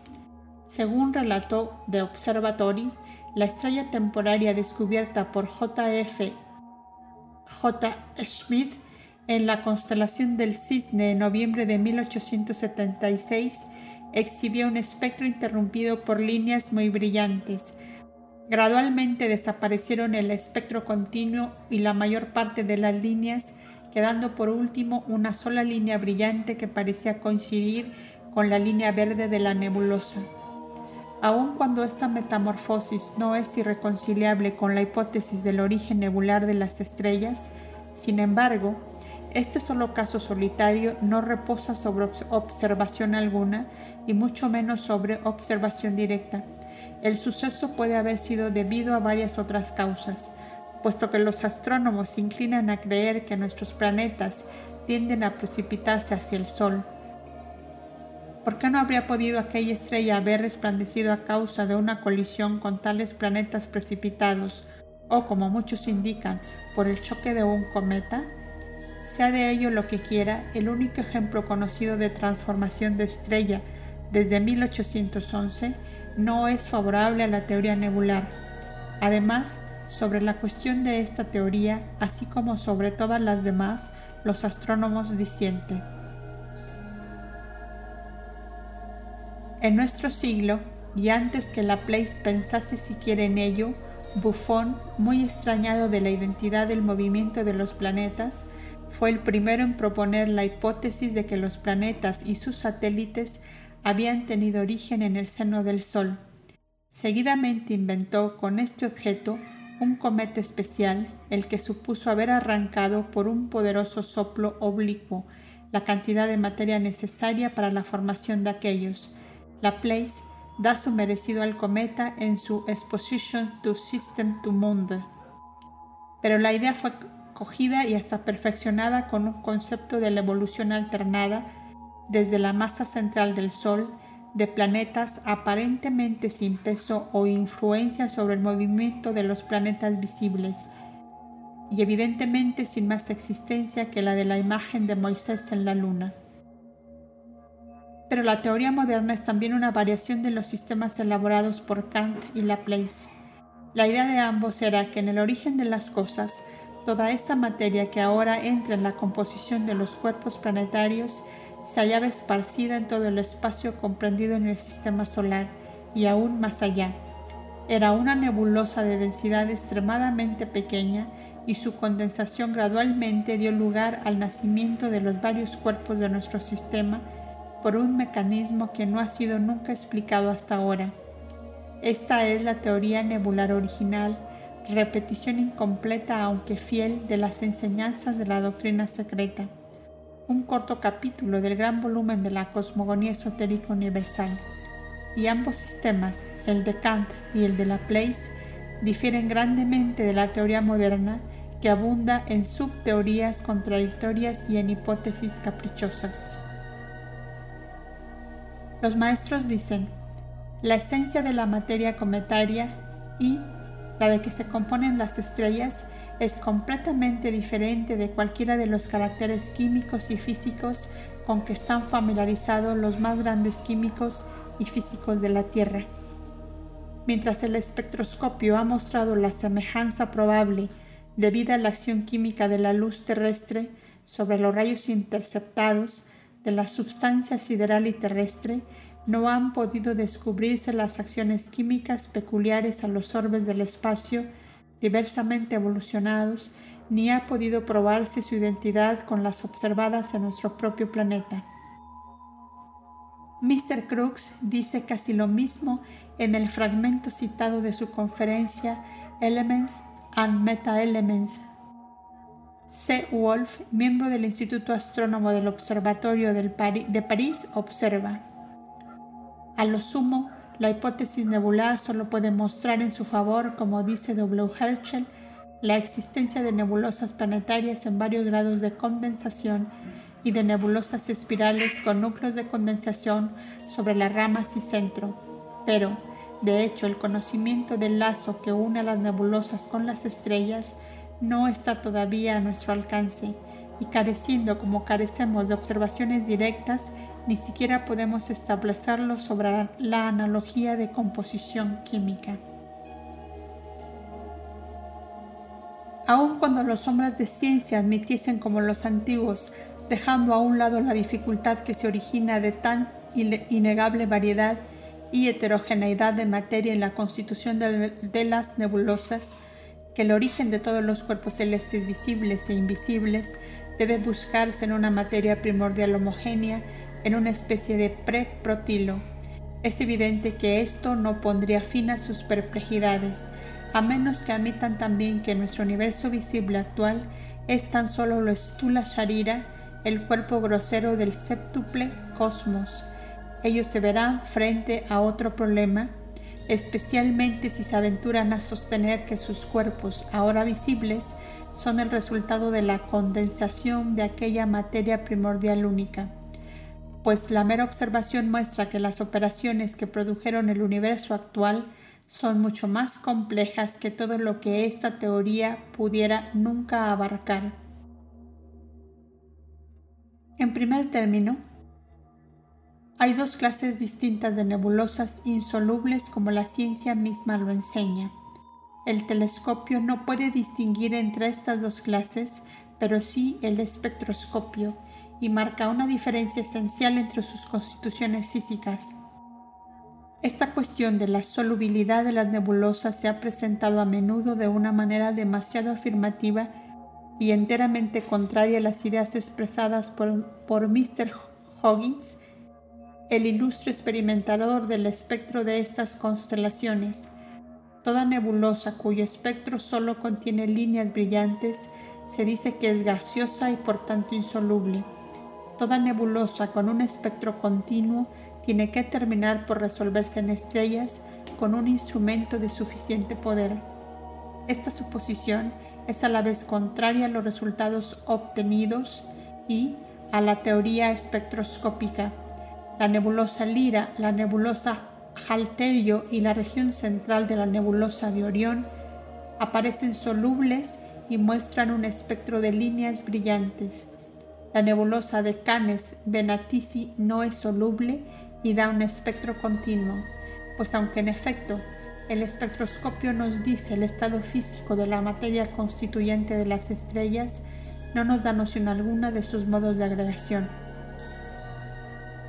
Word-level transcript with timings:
Según 0.66 1.14
relató 1.14 1.84
The 1.88 2.02
Observatory, 2.02 2.90
la 3.34 3.46
estrella 3.46 3.90
temporaria 3.90 4.54
descubierta 4.54 5.32
por 5.32 5.46
J.F. 5.46 6.32
J. 7.60 7.96
Schmidt 8.24 8.74
en 9.26 9.46
la 9.46 9.62
constelación 9.62 10.36
del 10.36 10.54
Cisne 10.54 11.12
en 11.12 11.18
noviembre 11.18 11.66
de 11.66 11.78
1876 11.78 13.66
exhibió 14.12 14.68
un 14.68 14.76
espectro 14.76 15.26
interrumpido 15.26 16.04
por 16.04 16.20
líneas 16.20 16.72
muy 16.72 16.88
brillantes. 16.88 17.74
Gradualmente 18.48 19.28
desaparecieron 19.28 20.14
el 20.14 20.30
espectro 20.30 20.84
continuo 20.84 21.52
y 21.70 21.78
la 21.78 21.94
mayor 21.94 22.28
parte 22.28 22.62
de 22.62 22.76
las 22.76 22.94
líneas, 22.94 23.54
quedando 23.92 24.34
por 24.34 24.50
último 24.50 25.04
una 25.08 25.34
sola 25.34 25.64
línea 25.64 25.98
brillante 25.98 26.56
que 26.56 26.68
parecía 26.68 27.20
coincidir 27.20 27.92
con 28.32 28.50
la 28.50 28.58
línea 28.58 28.92
verde 28.92 29.28
de 29.28 29.40
la 29.40 29.54
nebulosa. 29.54 30.20
Aun 31.24 31.54
cuando 31.54 31.84
esta 31.84 32.06
metamorfosis 32.06 33.14
no 33.16 33.34
es 33.34 33.56
irreconciliable 33.56 34.56
con 34.56 34.74
la 34.74 34.82
hipótesis 34.82 35.42
del 35.42 35.60
origen 35.60 35.98
nebular 36.00 36.44
de 36.44 36.52
las 36.52 36.82
estrellas, 36.82 37.48
sin 37.94 38.18
embargo, 38.18 38.74
este 39.32 39.58
solo 39.58 39.94
caso 39.94 40.20
solitario 40.20 40.98
no 41.00 41.22
reposa 41.22 41.76
sobre 41.76 42.10
observación 42.28 43.14
alguna 43.14 43.64
y 44.06 44.12
mucho 44.12 44.50
menos 44.50 44.82
sobre 44.82 45.18
observación 45.24 45.96
directa. 45.96 46.44
El 47.00 47.16
suceso 47.16 47.72
puede 47.72 47.96
haber 47.96 48.18
sido 48.18 48.50
debido 48.50 48.94
a 48.94 48.98
varias 48.98 49.38
otras 49.38 49.72
causas, 49.72 50.34
puesto 50.82 51.10
que 51.10 51.20
los 51.20 51.42
astrónomos 51.42 52.10
se 52.10 52.20
inclinan 52.20 52.68
a 52.68 52.76
creer 52.76 53.24
que 53.24 53.38
nuestros 53.38 53.72
planetas 53.72 54.44
tienden 54.86 55.24
a 55.24 55.38
precipitarse 55.38 56.14
hacia 56.14 56.36
el 56.36 56.48
Sol 56.48 56.84
¿Por 58.44 58.58
qué 58.58 58.68
no 58.68 58.78
habría 58.78 59.06
podido 59.06 59.40
aquella 59.40 59.72
estrella 59.72 60.18
haber 60.18 60.42
resplandecido 60.42 61.14
a 61.14 61.24
causa 61.24 61.66
de 61.66 61.76
una 61.76 62.02
colisión 62.02 62.58
con 62.58 62.82
tales 62.82 63.14
planetas 63.14 63.68
precipitados 63.68 64.64
o, 65.08 65.26
como 65.26 65.48
muchos 65.48 65.88
indican, 65.88 66.42
por 66.74 66.86
el 66.86 67.00
choque 67.00 67.32
de 67.32 67.42
un 67.42 67.64
cometa? 67.72 68.22
Sea 69.06 69.30
de 69.30 69.48
ello 69.50 69.70
lo 69.70 69.86
que 69.86 69.98
quiera, 69.98 70.44
el 70.52 70.68
único 70.68 71.00
ejemplo 71.00 71.46
conocido 71.46 71.96
de 71.96 72.10
transformación 72.10 72.98
de 72.98 73.04
estrella 73.04 73.62
desde 74.12 74.40
1811 74.40 75.74
no 76.18 76.46
es 76.46 76.68
favorable 76.68 77.24
a 77.24 77.28
la 77.28 77.46
teoría 77.46 77.76
nebular. 77.76 78.28
Además, 79.00 79.58
sobre 79.88 80.20
la 80.20 80.34
cuestión 80.34 80.84
de 80.84 81.00
esta 81.00 81.24
teoría, 81.24 81.80
así 81.98 82.26
como 82.26 82.58
sobre 82.58 82.90
todas 82.90 83.22
las 83.22 83.42
demás, 83.42 83.90
los 84.22 84.44
astrónomos 84.44 85.16
disienten. 85.16 85.82
En 89.64 89.76
nuestro 89.76 90.10
siglo, 90.10 90.60
y 90.94 91.08
antes 91.08 91.46
que 91.46 91.62
Laplace 91.62 92.20
pensase 92.22 92.76
siquiera 92.76 93.22
en 93.22 93.38
ello, 93.38 93.72
Buffon, 94.14 94.76
muy 94.98 95.24
extrañado 95.24 95.88
de 95.88 96.02
la 96.02 96.10
identidad 96.10 96.66
del 96.66 96.82
movimiento 96.82 97.44
de 97.44 97.54
los 97.54 97.72
planetas, 97.72 98.44
fue 98.90 99.08
el 99.08 99.20
primero 99.20 99.62
en 99.62 99.78
proponer 99.78 100.28
la 100.28 100.44
hipótesis 100.44 101.14
de 101.14 101.24
que 101.24 101.38
los 101.38 101.56
planetas 101.56 102.26
y 102.26 102.34
sus 102.34 102.56
satélites 102.56 103.40
habían 103.84 104.26
tenido 104.26 104.60
origen 104.60 105.00
en 105.00 105.16
el 105.16 105.26
seno 105.26 105.64
del 105.64 105.82
Sol. 105.82 106.18
Seguidamente 106.90 107.72
inventó 107.72 108.36
con 108.36 108.58
este 108.58 108.84
objeto 108.84 109.38
un 109.80 109.96
cometa 109.96 110.42
especial, 110.42 111.08
el 111.30 111.46
que 111.46 111.58
supuso 111.58 112.10
haber 112.10 112.28
arrancado 112.28 113.10
por 113.10 113.28
un 113.28 113.48
poderoso 113.48 114.02
soplo 114.02 114.58
oblicuo 114.60 115.24
la 115.72 115.84
cantidad 115.84 116.28
de 116.28 116.36
materia 116.36 116.78
necesaria 116.78 117.54
para 117.54 117.70
la 117.70 117.82
formación 117.82 118.44
de 118.44 118.50
aquellos, 118.50 119.13
Laplace 119.64 120.22
da 120.58 120.76
su 120.76 120.90
merecido 120.90 121.42
al 121.42 121.56
cometa 121.56 122.12
en 122.18 122.36
su 122.36 122.64
Exposition 122.68 123.62
to 123.62 123.74
System 123.74 124.36
to 124.42 124.52
Monde. 124.52 125.02
Pero 126.20 126.38
la 126.38 126.52
idea 126.52 126.74
fue 126.74 126.92
cogida 127.32 127.86
y 127.86 127.94
hasta 127.94 128.26
perfeccionada 128.26 129.08
con 129.08 129.26
un 129.26 129.40
concepto 129.40 130.00
de 130.00 130.10
la 130.10 130.20
evolución 130.20 130.70
alternada 130.70 131.46
desde 132.10 132.38
la 132.38 132.52
masa 132.52 132.84
central 132.84 133.34
del 133.34 133.50
Sol 133.50 133.94
de 134.34 134.48
planetas 134.48 135.22
aparentemente 135.24 136.28
sin 136.28 136.58
peso 136.58 137.08
o 137.12 137.26
influencia 137.26 138.10
sobre 138.10 138.34
el 138.34 138.40
movimiento 138.40 139.14
de 139.14 139.22
los 139.22 139.42
planetas 139.42 139.98
visibles 139.98 140.68
y 141.70 141.80
evidentemente 141.80 142.66
sin 142.66 142.86
más 142.86 143.08
existencia 143.08 143.90
que 143.90 144.02
la 144.02 144.14
de 144.14 144.26
la 144.26 144.36
imagen 144.36 144.86
de 144.86 144.96
Moisés 144.96 145.52
en 145.52 145.64
la 145.64 145.74
luna 145.74 146.12
pero 148.08 148.22
la 148.22 148.42
teoría 148.42 148.70
moderna 148.70 149.14
es 149.14 149.24
también 149.24 149.54
una 149.54 149.70
variación 149.70 150.22
de 150.22 150.30
los 150.30 150.46
sistemas 150.46 150.98
elaborados 150.98 151.60
por 151.60 151.88
Kant 151.88 152.18
y 152.34 152.42
Laplace. 152.42 153.08
La 153.74 153.88
idea 153.88 154.06
de 154.06 154.18
ambos 154.18 154.62
era 154.62 154.90
que 154.90 155.00
en 155.00 155.08
el 155.08 155.18
origen 155.18 155.56
de 155.56 155.64
las 155.64 155.90
cosas, 155.90 156.44
toda 156.86 157.10
esa 157.10 157.34
materia 157.34 157.90
que 157.90 158.00
ahora 158.00 158.38
entra 158.38 158.74
en 158.74 158.82
la 158.82 158.92
composición 158.92 159.66
de 159.66 159.74
los 159.74 159.94
cuerpos 159.96 160.38
planetarios 160.38 161.24
se 161.64 161.80
hallaba 161.80 162.06
esparcida 162.06 162.76
en 162.76 162.86
todo 162.86 163.08
el 163.08 163.18
espacio 163.18 163.76
comprendido 163.80 164.36
en 164.36 164.46
el 164.46 164.58
sistema 164.58 165.06
solar 165.06 165.48
y 165.94 166.06
aún 166.06 166.40
más 166.40 166.62
allá. 166.62 166.92
Era 167.68 167.92
una 167.92 168.14
nebulosa 168.14 168.82
de 168.82 168.98
densidad 168.98 169.50
extremadamente 169.50 170.46
pequeña 170.46 171.06
y 171.46 171.54
su 171.54 171.76
condensación 171.76 172.52
gradualmente 172.52 173.38
dio 173.38 173.50
lugar 173.50 174.02
al 174.04 174.18
nacimiento 174.18 174.90
de 174.90 175.00
los 175.00 175.20
varios 175.20 175.56
cuerpos 175.56 175.98
de 175.98 176.10
nuestro 176.10 176.40
sistema 176.40 177.00
por 177.64 177.76
un 177.76 177.96
mecanismo 177.96 178.74
que 178.74 178.84
no 178.84 179.00
ha 179.00 179.08
sido 179.08 179.38
nunca 179.38 179.72
explicado 179.72 180.28
hasta 180.28 180.56
ahora. 180.56 180.90
Esta 181.80 182.26
es 182.26 182.42
la 182.42 182.56
teoría 182.56 183.02
nebular 183.02 183.52
original, 183.52 184.18
repetición 184.68 185.38
incompleta 185.38 186.22
aunque 186.22 186.56
fiel 186.56 187.08
de 187.08 187.16
las 187.16 187.42
enseñanzas 187.42 188.18
de 188.18 188.26
la 188.26 188.42
doctrina 188.42 188.86
secreta, 188.86 189.48
un 190.28 190.42
corto 190.42 190.78
capítulo 190.78 191.40
del 191.40 191.56
gran 191.56 191.80
volumen 191.80 192.22
de 192.22 192.32
la 192.32 192.52
cosmogonía 192.52 193.12
esotérica 193.12 193.72
universal. 193.72 194.38
Y 195.16 195.28
ambos 195.28 195.56
sistemas, 195.56 196.26
el 196.46 196.64
de 196.64 196.78
Kant 196.78 197.08
y 197.32 197.44
el 197.44 197.56
de 197.56 197.64
Laplace, 197.64 198.30
difieren 198.82 199.26
grandemente 199.26 200.02
de 200.02 200.12
la 200.12 200.34
teoría 200.34 200.60
moderna 200.60 201.18
que 201.62 201.70
abunda 201.70 202.24
en 202.26 202.44
subteorías 202.44 203.40
contradictorias 203.40 204.50
y 204.50 204.58
en 204.58 204.68
hipótesis 204.68 205.40
caprichosas. 205.42 206.30
Los 208.84 208.96
maestros 208.96 209.48
dicen, 209.48 209.88
la 210.60 210.74
esencia 210.74 211.22
de 211.22 211.32
la 211.32 211.46
materia 211.46 211.96
cometaria 211.96 212.68
y 213.18 213.40
la 213.98 214.10
de 214.10 214.20
que 214.20 214.30
se 214.30 214.44
componen 214.44 214.98
las 214.98 215.18
estrellas 215.18 215.86
es 216.20 216.36
completamente 216.36 217.30
diferente 217.30 217.96
de 217.96 218.10
cualquiera 218.10 218.58
de 218.58 218.66
los 218.66 218.86
caracteres 218.86 219.48
químicos 219.48 220.10
y 220.10 220.18
físicos 220.18 220.90
con 221.26 221.46
que 221.46 221.54
están 221.54 221.84
familiarizados 221.84 222.76
los 222.76 223.00
más 223.00 223.22
grandes 223.22 223.56
químicos 223.62 224.26
y 224.58 224.66
físicos 224.66 225.22
de 225.22 225.30
la 225.30 225.44
Tierra. 225.44 225.86
Mientras 227.06 227.42
el 227.42 227.56
espectroscopio 227.56 228.58
ha 228.58 228.64
mostrado 228.64 229.16
la 229.16 229.30
semejanza 229.30 230.10
probable 230.10 230.68
debido 231.16 231.54
a 231.54 231.56
la 231.56 231.70
acción 231.70 232.02
química 232.02 232.48
de 232.48 232.58
la 232.58 232.74
luz 232.74 233.06
terrestre 233.06 233.70
sobre 234.04 234.38
los 234.38 234.54
rayos 234.54 234.90
interceptados 234.90 236.04
de 236.44 236.52
la 236.52 236.66
substancia 236.66 237.38
sideral 237.38 237.86
y 237.86 237.92
terrestre, 237.92 238.62
no 239.06 239.28
han 239.28 239.52
podido 239.52 239.94
descubrirse 239.94 240.72
las 240.72 240.98
acciones 240.98 241.50
químicas 241.50 242.06
peculiares 242.06 242.84
a 242.84 242.88
los 242.88 243.14
orbes 243.14 243.46
del 243.46 243.60
espacio 243.60 244.26
diversamente 244.80 245.56
evolucionados, 245.56 246.52
ni 246.90 247.10
ha 247.10 247.26
podido 247.26 247.64
probarse 247.64 248.22
su 248.22 248.34
identidad 248.34 249.00
con 249.00 249.22
las 249.22 249.44
observadas 249.44 250.14
en 250.14 250.22
nuestro 250.22 250.56
propio 250.56 250.92
planeta. 250.92 251.44
Mr. 253.40 253.86
Crooks 253.86 254.36
dice 254.42 254.84
casi 254.84 255.12
lo 255.12 255.26
mismo 255.26 255.80
en 256.18 256.34
el 256.34 256.50
fragmento 256.50 257.10
citado 257.10 257.60
de 257.60 257.72
su 257.72 257.90
conferencia 257.90 258.82
Elements 259.20 259.82
and 260.16 260.40
Meta-Elements. 260.40 261.40
C. 262.74 263.06
Wolf, 263.12 263.60
miembro 263.70 264.10
del 264.10 264.24
Instituto 264.24 264.72
Astrónomo 264.72 265.30
del 265.30 265.46
Observatorio 265.46 266.34
de 266.34 267.02
París, 267.02 267.46
observa. 267.54 268.18
A 269.56 269.64
lo 269.64 269.80
sumo, 269.80 270.28
la 270.58 270.70
hipótesis 270.70 271.24
nebular 271.24 271.78
solo 271.78 272.10
puede 272.10 272.32
mostrar 272.32 272.82
en 272.82 272.90
su 272.90 273.04
favor, 273.04 273.54
como 273.54 273.84
dice 273.84 274.16
W. 274.16 274.50
Herschel, 274.58 275.06
la 275.62 275.76
existencia 275.76 276.42
de 276.42 276.50
nebulosas 276.50 277.12
planetarias 277.12 277.86
en 277.86 278.00
varios 278.00 278.24
grados 278.24 278.60
de 278.60 278.74
condensación 278.74 279.68
y 280.24 280.32
de 280.32 280.42
nebulosas 280.42 281.08
espirales 281.08 281.78
con 281.78 282.00
núcleos 282.00 282.34
de 282.34 282.48
condensación 282.48 283.30
sobre 283.68 283.94
las 283.94 284.12
ramas 284.12 284.56
y 284.56 284.60
centro. 284.60 285.62
Pero, 285.64 285.96
de 286.42 286.64
hecho, 286.64 286.88
el 286.88 286.98
conocimiento 286.98 287.76
del 287.76 288.00
lazo 288.00 288.42
que 288.42 288.52
une 288.52 288.80
a 288.80 288.82
las 288.82 288.98
nebulosas 288.98 289.68
con 289.68 289.86
las 289.86 290.04
estrellas 290.04 290.76
no 291.20 291.48
está 291.48 291.80
todavía 291.82 292.36
a 292.36 292.40
nuestro 292.40 292.72
alcance 292.72 293.34
y 293.80 293.86
careciendo 293.86 294.58
como 294.58 294.84
carecemos 294.84 295.48
de 295.48 295.54
observaciones 295.54 296.26
directas, 296.26 296.92
ni 297.26 297.36
siquiera 297.36 297.84
podemos 297.84 298.30
establecerlo 298.30 299.18
sobre 299.18 299.68
la 299.78 300.08
analogía 300.08 300.76
de 300.76 300.90
composición 300.90 301.80
química. 301.84 302.36
Aun 306.06 306.38
cuando 306.38 306.62
los 306.62 306.86
hombres 306.86 307.16
de 307.16 307.26
ciencia 307.26 307.78
admitiesen 307.78 308.38
como 308.38 308.60
los 308.60 308.84
antiguos, 308.84 309.52
dejando 309.88 310.34
a 310.34 310.38
un 310.38 310.58
lado 310.58 310.80
la 310.80 310.92
dificultad 310.92 311.60
que 311.60 311.72
se 311.74 311.86
origina 311.86 312.40
de 312.40 312.52
tan 312.52 312.88
innegable 313.14 314.06
variedad 314.06 314.58
y 315.12 315.28
heterogeneidad 315.28 316.12
de 316.12 316.26
materia 316.26 316.72
en 316.72 316.80
la 316.80 316.90
constitución 316.90 317.58
de, 317.58 318.24
las 318.24 318.58
nebulosas, 318.58 319.34
que 319.94 320.02
el 320.02 320.12
origen 320.12 320.50
de 320.50 320.58
todos 320.58 320.82
los 320.82 321.02
cuerpos 321.02 321.34
celestes 321.34 321.86
visibles 321.86 322.50
e 322.50 322.54
invisibles 322.54 323.38
debe 323.78 323.98
buscarse 323.98 324.64
en 324.64 324.72
una 324.72 324.90
materia 324.90 325.40
primordial 325.40 325.94
homogénea 325.94 326.62
en 327.04 327.14
una 327.14 327.30
especie 327.30 327.76
de 327.76 327.90
pre-protilo. 327.90 329.00
Es 329.62 329.80
evidente 329.80 330.34
que 330.34 330.60
esto 330.60 330.96
no 330.96 331.20
pondría 331.20 331.62
fin 331.62 331.90
a 331.90 331.98
sus 331.98 332.22
perplejidades, 332.22 333.28
a 333.72 333.82
menos 333.82 334.18
que 334.18 334.32
admitan 334.32 334.78
también 334.78 335.20
que 335.20 335.34
nuestro 335.34 335.64
universo 335.64 336.10
visible 336.10 336.58
actual 336.58 337.02
es 337.48 337.70
tan 337.70 337.88
solo 337.88 338.20
lo 338.20 338.30
estula 338.30 338.82
Sharira, 338.82 339.44
el 339.84 340.06
cuerpo 340.06 340.40
grosero 340.40 340.96
del 340.96 341.12
séptuple 341.12 341.90
cosmos. 342.16 342.86
Ellos 343.42 343.66
se 343.66 343.80
verán 343.80 344.20
frente 344.20 344.84
a 344.88 345.00
otro 345.00 345.36
problema, 345.36 345.90
especialmente 346.48 347.50
si 347.50 347.62
se 347.62 347.76
aventuran 347.76 348.32
a 348.32 348.40
sostener 348.40 349.04
que 349.04 349.16
sus 349.16 349.46
cuerpos, 349.46 350.06
ahora 350.12 350.44
visibles, 350.44 351.04
son 351.54 351.80
el 351.80 351.90
resultado 351.90 352.50
de 352.50 352.62
la 352.62 352.86
condensación 352.86 353.96
de 353.96 354.02
aquella 354.02 354.46
materia 354.46 355.04
primordial 355.04 355.66
única 355.66 356.10
pues 357.04 357.30
la 357.30 357.44
mera 357.44 357.64
observación 357.64 358.30
muestra 358.30 358.70
que 358.70 358.80
las 358.80 359.02
operaciones 359.02 359.76
que 359.76 359.86
produjeron 359.86 360.48
el 360.48 360.62
universo 360.62 361.12
actual 361.12 361.66
son 362.06 362.40
mucho 362.40 362.66
más 362.66 362.98
complejas 362.98 363.76
que 363.76 363.90
todo 363.90 364.16
lo 364.16 364.40
que 364.40 364.64
esta 364.64 364.98
teoría 364.98 365.58
pudiera 365.76 366.30
nunca 366.32 366.90
abarcar. 366.90 367.52
En 370.38 370.54
primer 370.54 370.90
término, 370.90 371.36
hay 372.98 373.12
dos 373.12 373.36
clases 373.36 373.78
distintas 373.78 374.36
de 374.36 374.44
nebulosas 374.44 375.22
insolubles 375.24 376.08
como 376.08 376.30
la 376.30 376.46
ciencia 376.46 376.94
misma 376.94 377.36
lo 377.36 377.50
enseña. 377.50 378.10
El 378.86 379.06
telescopio 379.06 379.80
no 379.80 380.06
puede 380.06 380.30
distinguir 380.30 380.94
entre 380.94 381.26
estas 381.26 381.60
dos 381.60 381.80
clases, 381.80 382.42
pero 382.78 383.00
sí 383.00 383.38
el 383.42 383.58
espectroscopio, 383.60 384.76
y 385.20 385.28
marca 385.28 385.68
una 385.68 385.86
diferencia 385.86 386.42
esencial 386.42 386.98
entre 386.98 387.22
sus 387.22 387.46
constituciones 387.46 388.30
físicas. 388.30 388.94
Esta 390.22 390.54
cuestión 390.54 390.98
de 390.98 391.08
la 391.08 391.22
solubilidad 391.22 392.04
de 392.04 392.12
las 392.12 392.28
nebulosas 392.30 393.00
se 393.00 393.08
ha 393.08 393.20
presentado 393.20 393.80
a 393.80 393.84
menudo 393.84 394.36
de 394.36 394.48
una 394.48 394.72
manera 394.72 395.12
demasiado 395.12 395.70
afirmativa 395.70 396.48
y 397.18 397.30
enteramente 397.30 398.02
contraria 398.02 398.58
a 398.58 398.62
las 398.62 398.84
ideas 398.84 399.14
expresadas 399.14 399.90
por, 399.90 400.46
por 400.46 400.68
Mr. 400.68 401.10
Hoggins, 401.62 402.18
el 403.10 403.26
ilustre 403.26 403.70
experimentador 403.70 404.66
del 404.66 404.86
espectro 404.86 405.44
de 405.44 405.60
estas 405.60 405.94
constelaciones. 405.94 407.02
Toda 407.82 408.04
nebulosa 408.04 408.78
cuyo 408.78 409.04
espectro 409.04 409.58
solo 409.58 409.98
contiene 409.98 410.46
líneas 410.46 410.92
brillantes 410.92 411.68
se 412.08 412.24
dice 412.24 412.56
que 412.56 412.70
es 412.70 412.84
gaseosa 412.84 413.50
y 413.50 413.56
por 413.56 413.84
tanto 413.84 414.14
insoluble. 414.14 414.84
Toda 415.58 415.78
nebulosa 415.78 416.48
con 416.48 416.68
un 416.68 416.80
espectro 416.80 417.38
continuo 417.38 418.06
tiene 418.44 418.70
que 418.70 418.82
terminar 418.82 419.46
por 419.46 419.60
resolverse 419.60 420.20
en 420.20 420.30
estrellas 420.30 421.00
con 421.38 421.54
un 421.54 421.68
instrumento 421.68 422.38
de 422.38 422.48
suficiente 422.48 423.16
poder. 423.16 423.52
Esta 424.48 424.70
suposición 424.70 425.52
es 425.86 426.04
a 426.04 426.08
la 426.08 426.22
vez 426.22 426.44
contraria 426.44 427.06
a 427.06 427.08
los 427.08 427.24
resultados 427.24 427.98
obtenidos 428.06 429.04
y 429.48 429.76
a 430.12 430.20
la 430.20 430.40
teoría 430.40 430.90
espectroscópica. 430.90 432.12
La 432.78 432.88
nebulosa 432.88 433.46
Lira, 433.46 433.94
la 433.98 434.10
nebulosa 434.10 434.78
Halterio 435.28 436.02
y 436.10 436.20
la 436.20 436.34
región 436.34 436.72
central 436.72 437.28
de 437.28 437.36
la 437.36 437.46
nebulosa 437.46 438.10
de 438.10 438.24
Orión 438.24 438.66
aparecen 439.38 439.94
solubles 439.94 440.80
y 441.08 441.18
muestran 441.18 441.70
un 441.70 441.84
espectro 441.84 442.40
de 442.40 442.52
líneas 442.52 443.04
brillantes. 443.04 443.88
La 444.52 444.62
nebulosa 444.62 445.22
de 445.22 445.38
Canes 445.40 445.96
Venatici 446.04 446.92
no 446.96 447.22
es 447.22 447.36
soluble 447.36 448.02
y 448.42 448.54
da 448.54 448.68
un 448.68 448.82
espectro 448.82 449.34
continuo, 449.40 449.94
pues 450.56 450.74
aunque 450.74 451.00
en 451.00 451.08
efecto 451.08 451.60
el 452.08 452.22
espectroscopio 452.22 453.12
nos 453.12 453.44
dice 453.44 453.74
el 453.74 453.84
estado 453.84 454.20
físico 454.20 454.74
de 454.74 454.86
la 454.86 455.00
materia 455.00 455.52
constituyente 455.52 456.36
de 456.36 456.46
las 456.46 456.70
estrellas, 456.70 457.40
no 457.94 458.04
nos 458.04 458.24
da 458.24 458.32
noción 458.32 458.66
alguna 458.66 459.12
de 459.12 459.22
sus 459.22 459.46
modos 459.46 459.76
de 459.76 459.84
agregación. 459.84 460.63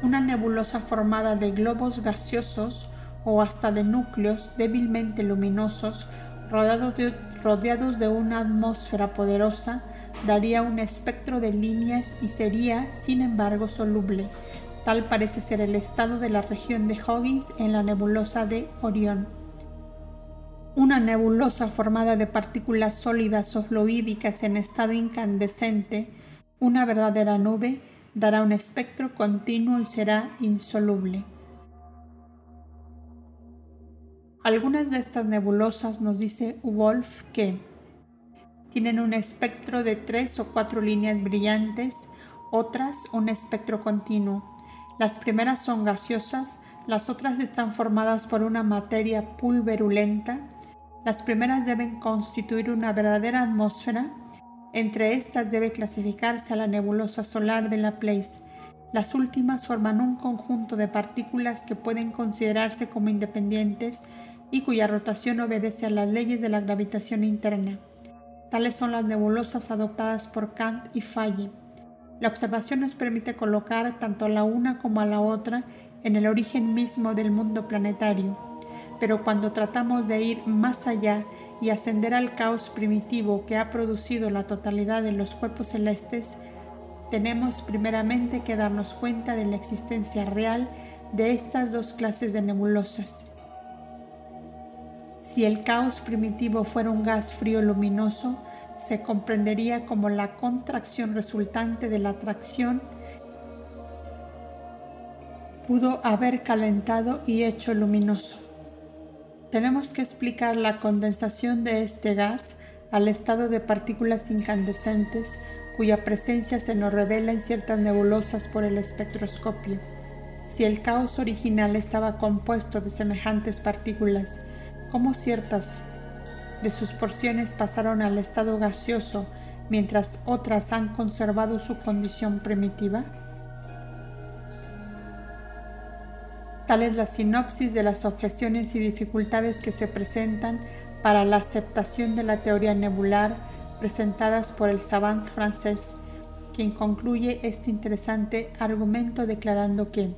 Una 0.01 0.21
nebulosa 0.21 0.79
formada 0.79 1.35
de 1.35 1.51
globos 1.51 2.01
gaseosos 2.01 2.89
o 3.23 3.41
hasta 3.41 3.71
de 3.71 3.83
núcleos 3.83 4.51
débilmente 4.57 5.23
luminosos 5.23 6.07
rodeados 6.49 7.99
de, 7.99 8.07
una 8.07 8.39
atmósfera 8.39 9.13
poderosa 9.13 9.83
daría 10.25 10.61
un 10.61 10.79
espectro 10.79 11.39
de 11.39 11.51
líneas 11.51 12.15
y 12.21 12.27
sería, 12.27 12.89
sin 12.91 13.21
embargo, 13.21 13.67
soluble. 13.67 14.29
Tal 14.83 15.05
parece 15.05 15.41
ser 15.41 15.61
el 15.61 15.75
estado 15.75 16.19
de 16.19 16.29
la 16.29 16.41
región 16.41 16.87
de 16.87 16.95
Huggins 17.01 17.47
en 17.57 17.71
la 17.71 17.83
nebulosa 17.83 18.45
de 18.45 18.69
Orión. 18.81 19.27
Una 20.75 20.99
nebulosa 20.99 21.69
formada 21.69 22.15
de 22.15 22.27
partículas 22.27 22.93
sólidas 22.93 23.55
o 23.55 23.63
fluídicas 23.63 24.43
en 24.43 24.57
estado 24.57 24.91
incandescente, 24.91 26.09
una 26.59 26.85
verdadera 26.85 27.37
nube, 27.37 27.81
dará 28.15 28.41
un 28.41 28.51
espectro 28.51 29.13
continuo 29.13 29.79
y 29.79 29.85
será 29.85 30.35
insoluble. 30.39 31.23
Algunas 34.43 34.89
de 34.89 34.99
estas 34.99 35.25
nebulosas 35.25 36.01
nos 36.01 36.17
dice 36.17 36.59
Wolf 36.63 37.23
que 37.33 37.59
tienen 38.69 38.99
un 38.99 39.13
espectro 39.13 39.83
de 39.83 39.95
tres 39.95 40.39
o 40.39 40.51
cuatro 40.53 40.81
líneas 40.81 41.23
brillantes, 41.23 42.09
otras 42.51 42.95
un 43.11 43.29
espectro 43.29 43.83
continuo. 43.83 44.43
Las 44.99 45.17
primeras 45.17 45.59
son 45.59 45.83
gaseosas, 45.83 46.59
las 46.87 47.09
otras 47.09 47.39
están 47.39 47.73
formadas 47.73 48.27
por 48.27 48.43
una 48.43 48.63
materia 48.63 49.37
pulverulenta. 49.37 50.39
Las 51.03 51.23
primeras 51.23 51.65
deben 51.65 51.99
constituir 51.99 52.69
una 52.69 52.93
verdadera 52.93 53.41
atmósfera. 53.41 54.11
Entre 54.75 55.13
estas 55.13 55.49
debe 55.51 55.71
clasificarse 55.71 56.51
a 56.51 56.57
la 56.57 56.67
nebulosa 56.67 57.23
solar 57.23 57.69
de 57.69 57.77
Laplace. 57.77 58.41
Las 58.91 59.15
últimas 59.15 59.65
forman 59.65 60.01
un 60.01 60.17
conjunto 60.17 60.75
de 60.75 60.89
partículas 60.89 61.63
que 61.63 61.75
pueden 61.75 62.11
considerarse 62.11 62.89
como 62.89 63.07
independientes 63.07 64.01
y 64.51 64.63
cuya 64.63 64.87
rotación 64.87 65.39
obedece 65.39 65.85
a 65.85 65.89
las 65.89 66.09
leyes 66.09 66.41
de 66.41 66.49
la 66.49 66.59
gravitación 66.59 67.23
interna. 67.23 67.79
Tales 68.51 68.75
son 68.75 68.91
las 68.91 69.05
nebulosas 69.05 69.71
adoptadas 69.71 70.27
por 70.27 70.53
Kant 70.53 70.93
y 70.93 70.99
Faye. 70.99 71.49
La 72.19 72.27
observación 72.27 72.81
nos 72.81 72.95
permite 72.95 73.33
colocar 73.37 73.97
tanto 73.97 74.25
a 74.25 74.29
la 74.29 74.43
una 74.43 74.79
como 74.79 74.99
a 74.99 75.05
la 75.05 75.21
otra 75.21 75.63
en 76.03 76.17
el 76.17 76.27
origen 76.27 76.73
mismo 76.73 77.13
del 77.13 77.31
mundo 77.31 77.69
planetario, 77.69 78.37
pero 78.99 79.23
cuando 79.23 79.53
tratamos 79.53 80.09
de 80.09 80.21
ir 80.21 80.45
más 80.45 80.85
allá 80.85 81.23
y 81.61 81.69
ascender 81.69 82.13
al 82.13 82.35
caos 82.35 82.69
primitivo 82.69 83.45
que 83.45 83.57
ha 83.57 83.69
producido 83.69 84.29
la 84.29 84.45
totalidad 84.45 85.03
de 85.03 85.11
los 85.11 85.35
cuerpos 85.35 85.67
celestes, 85.67 86.29
tenemos 87.11 87.61
primeramente 87.61 88.41
que 88.41 88.55
darnos 88.55 88.93
cuenta 88.93 89.35
de 89.35 89.45
la 89.45 89.55
existencia 89.55 90.25
real 90.25 90.69
de 91.13 91.31
estas 91.31 91.71
dos 91.71 91.93
clases 91.93 92.33
de 92.33 92.41
nebulosas. 92.41 93.31
Si 95.21 95.45
el 95.45 95.63
caos 95.63 96.01
primitivo 96.01 96.63
fuera 96.63 96.91
un 96.91 97.03
gas 97.03 97.33
frío 97.33 97.61
luminoso, 97.61 98.37
se 98.77 99.01
comprendería 99.01 99.85
como 99.85 100.09
la 100.09 100.35
contracción 100.35 101.13
resultante 101.13 101.89
de 101.89 101.99
la 101.99 102.09
atracción 102.09 102.81
pudo 105.67 105.99
haber 106.03 106.43
calentado 106.43 107.21
y 107.25 107.43
hecho 107.43 107.73
luminoso. 107.73 108.44
Tenemos 109.51 109.89
que 109.89 110.01
explicar 110.01 110.57
la 110.57 110.79
condensación 110.79 111.63
de 111.63 111.83
este 111.83 112.15
gas 112.15 112.55
al 112.91 113.07
estado 113.07 113.47
de 113.47 113.59
partículas 113.59 114.31
incandescentes 114.31 115.39
cuya 115.77 116.03
presencia 116.03 116.59
se 116.59 116.75
nos 116.75 116.93
revela 116.93 117.31
en 117.31 117.41
ciertas 117.41 117.79
nebulosas 117.79 118.47
por 118.47 118.63
el 118.63 118.77
espectroscopio. 118.77 119.79
Si 120.47 120.63
el 120.63 120.81
caos 120.81 121.19
original 121.19 121.75
estaba 121.75 122.17
compuesto 122.17 122.81
de 122.81 122.89
semejantes 122.89 123.59
partículas 123.59 124.45
cómo 124.91 125.13
ciertas 125.13 125.81
de 126.63 126.71
sus 126.71 126.93
porciones 126.93 127.51
pasaron 127.51 128.01
al 128.01 128.17
estado 128.17 128.57
gaseoso 128.57 129.27
mientras 129.69 130.21
otras 130.25 130.71
han 130.71 130.89
conservado 130.89 131.59
su 131.59 131.77
condición 131.79 132.39
primitiva? 132.39 133.24
Tal 136.67 136.81
es 136.81 136.95
la 136.95 137.05
sinopsis 137.05 137.73
de 137.73 137.83
las 137.83 138.05
objeciones 138.05 138.73
y 138.75 138.79
dificultades 138.79 139.61
que 139.61 139.71
se 139.71 139.87
presentan 139.87 140.59
para 141.03 141.23
la 141.23 141.37
aceptación 141.37 142.15
de 142.15 142.23
la 142.23 142.41
teoría 142.41 142.73
nebular 142.73 143.35
presentadas 143.79 144.51
por 144.51 144.69
el 144.69 144.81
savant 144.81 145.25
francés, 145.25 145.95
quien 146.53 146.71
concluye 146.71 147.39
este 147.43 147.69
interesante 147.69 148.51
argumento 148.59 149.27
declarando 149.27 149.91
que 149.91 150.15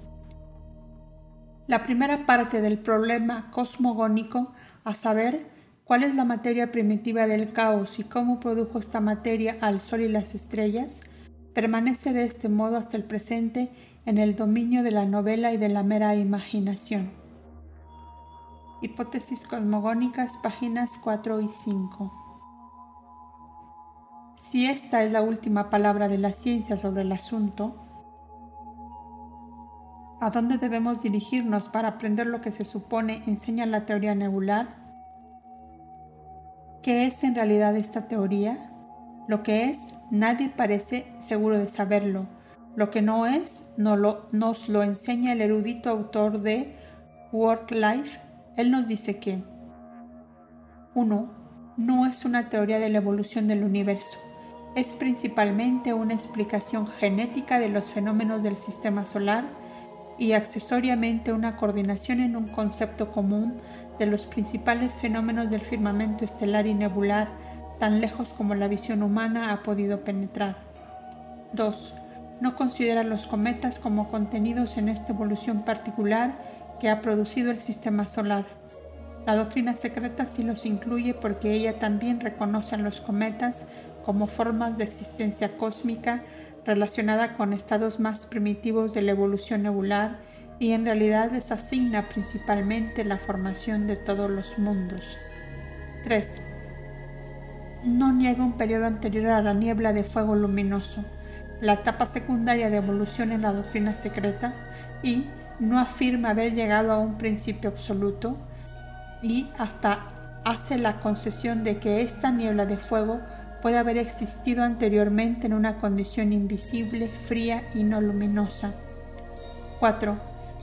la 1.68 1.84
primera 1.84 2.26
parte 2.26 2.62
del 2.62 2.80
problema 2.80 3.52
cosmogónico 3.52 4.54
a 4.86 4.93
saber 4.93 5.48
cuál 5.84 6.04
es 6.04 6.16
la 6.16 6.24
materia 6.24 6.72
primitiva 6.72 7.28
del 7.28 7.52
caos 7.52 8.00
y 8.00 8.06
cómo 8.06 8.39
produjo 8.39 8.80
esta 8.80 9.02
materia 9.02 9.58
al 9.60 9.82
Sol 9.82 10.02
y 10.02 10.08
las 10.08 10.34
estrellas, 10.34 11.02
permanece 11.54 12.14
de 12.14 12.24
este 12.24 12.48
modo 12.48 12.78
hasta 12.78 12.95
el 12.95 13.04
presente 13.04 13.70
en 14.08 14.18
el 14.18 14.38
dominio 14.38 14.84
de 14.84 14.91
la 14.91 15.05
novela 15.05 15.51
y 15.51 15.58
de 15.58 15.68
la 15.68 15.84
mera 15.84 16.16
imaginación. 16.16 17.12
Hipótesis 18.82 19.45
cosmogónicas, 19.45 20.38
páginas 20.38 20.97
4 21.03 21.41
y 21.41 21.49
5. 21.49 22.14
Si 24.38 24.66
esta 24.66 25.03
es 25.03 25.12
la 25.12 25.22
última 25.22 25.70
palabra 25.70 26.08
de 26.08 26.20
la 26.20 26.32
ciencia 26.32 26.78
sobre 26.78 27.01
el 27.01 27.12
asunto, 27.12 27.84
¿A 30.20 30.32
dónde 30.32 30.58
debemos 30.58 31.03
dirigirnos 31.03 31.70
para 31.70 31.89
aprender 31.89 32.26
lo 32.26 32.41
que 32.41 32.51
se 32.51 32.66
supone 32.66 33.22
enseña 33.28 33.68
la 33.68 33.86
teoría 33.86 34.16
nebular? 34.16 34.76
¿Qué 36.82 37.05
es 37.05 37.24
en 37.24 37.36
realidad 37.36 37.76
esta 37.76 38.08
teoría? 38.08 38.58
Lo 39.28 39.43
que 39.43 39.70
es, 39.70 39.93
nadie 40.10 40.49
parece 40.49 41.05
seguro 41.20 41.60
de 41.60 41.68
saberlo. 41.68 42.37
Lo 42.78 42.91
que 42.91 43.01
no 43.01 43.25
es, 43.25 43.63
nos 43.75 44.69
lo 44.69 44.84
enseña 44.84 45.32
el 45.32 45.41
erudito 45.41 45.89
autor 45.89 46.41
de 46.43 46.75
Work 47.32 47.71
Life. 47.71 48.19
Él 48.55 48.69
nos 48.69 48.88
dice 48.88 49.17
que 49.17 49.41
1. 50.93 51.34
No 51.78 52.05
es 52.05 52.23
una 52.23 52.49
teoría 52.49 52.78
de 52.78 52.89
la 52.89 52.99
evolución 52.99 53.47
del 53.47 53.63
universo. 53.63 54.19
Es 54.75 54.93
principalmente 54.93 55.95
una 55.95 56.13
explicación 56.13 56.86
genética 56.86 57.57
de 57.57 57.69
los 57.69 57.88
fenómenos 57.88 58.43
del 58.43 58.57
sistema 58.57 59.07
solar 59.07 59.45
y 60.19 60.34
accesoriamente 60.34 61.34
una 61.34 61.57
coordinación 61.57 62.19
en 62.19 62.36
un 62.36 62.45
concepto 62.45 63.11
común 63.11 63.55
de 63.97 64.05
los 64.05 64.28
principales 64.28 64.99
fenómenos 64.99 65.49
del 65.49 65.61
firmamento 65.61 66.25
estelar 66.25 66.67
y 66.67 66.75
nebular 66.75 67.28
tan 67.80 68.01
lejos 68.01 68.34
como 68.34 68.53
la 68.53 68.67
visión 68.67 69.01
humana 69.01 69.51
ha 69.51 69.63
podido 69.63 70.03
penetrar. 70.03 70.57
2. 71.53 71.95
No 72.42 72.56
considera 72.56 73.04
los 73.04 73.26
cometas 73.26 73.80
como 73.80 74.10
contenidos 74.10 74.78
en 74.78 74.90
esta 74.90 75.14
evolución 75.14 75.64
particular 75.64 76.38
que 76.80 76.90
ha 76.90 77.02
producido 77.02 77.52
el 77.52 77.60
sistema 77.60 78.08
solar. 78.08 78.46
La 79.26 79.36
doctrina 79.36 79.76
secreta 79.76 80.26
sí 80.26 80.44
los 80.44 80.66
incluye 80.66 81.14
porque 81.14 81.52
ella 81.52 81.80
también 81.80 82.20
reconoce 82.20 82.76
a 82.76 82.78
los 82.78 83.02
cometas 83.02 83.68
como 84.06 84.28
formas 84.28 84.78
de 84.78 84.86
existencia 84.86 85.58
cósmica 85.58 86.24
relacionada 86.66 87.36
con 87.36 87.54
estados 87.54 88.00
más 88.00 88.26
primitivos 88.26 88.94
de 88.94 89.02
la 89.02 89.12
evolución 89.12 89.64
nebular 89.64 90.18
y 90.60 90.72
en 90.72 90.86
realidad 90.86 91.32
les 91.32 91.52
asigna 91.52 92.04
principalmente 92.04 93.04
la 93.04 93.18
formación 93.18 93.88
de 93.88 93.96
todos 93.96 94.30
los 94.30 94.58
mundos. 94.60 95.18
3. 96.04 96.42
No 97.84 98.12
niega 98.12 98.44
un 98.44 98.58
periodo 98.58 98.86
anterior 98.86 99.28
a 99.28 99.42
la 99.42 99.54
niebla 99.54 99.94
de 99.94 100.04
fuego 100.04 100.36
luminoso, 100.36 101.04
la 101.62 101.74
etapa 101.74 102.05
secundaria 102.05 102.70
de 102.70 102.78
evolución 102.78 103.32
en 103.32 103.41
la 103.41 103.53
doctrina 103.53 103.93
secreta, 103.93 104.53
y 105.03 105.26
no 105.60 105.80
afirma 105.80 106.32
haber 106.32 106.53
llegado 106.53 106.91
a 106.91 106.99
un 106.99 107.18
principio 107.18 107.70
absoluto, 107.70 108.38
y 109.22 109.49
hasta 109.58 110.08
hace 110.45 110.78
la 110.78 110.99
concesión 110.99 111.64
de 111.64 111.78
que 111.78 112.01
esta 112.01 112.32
niebla 112.32 112.66
de 112.66 112.78
fuego 112.78 113.20
puede 113.62 113.78
haber 113.78 113.97
existido 113.97 114.64
anteriormente 114.64 115.47
en 115.47 115.53
una 115.53 115.78
condición 115.78 116.32
invisible, 116.32 117.08
fría 117.08 117.64
y 117.74 117.84
no 117.84 117.99
luminosa. 118.01 118.74
4. 119.80 120.18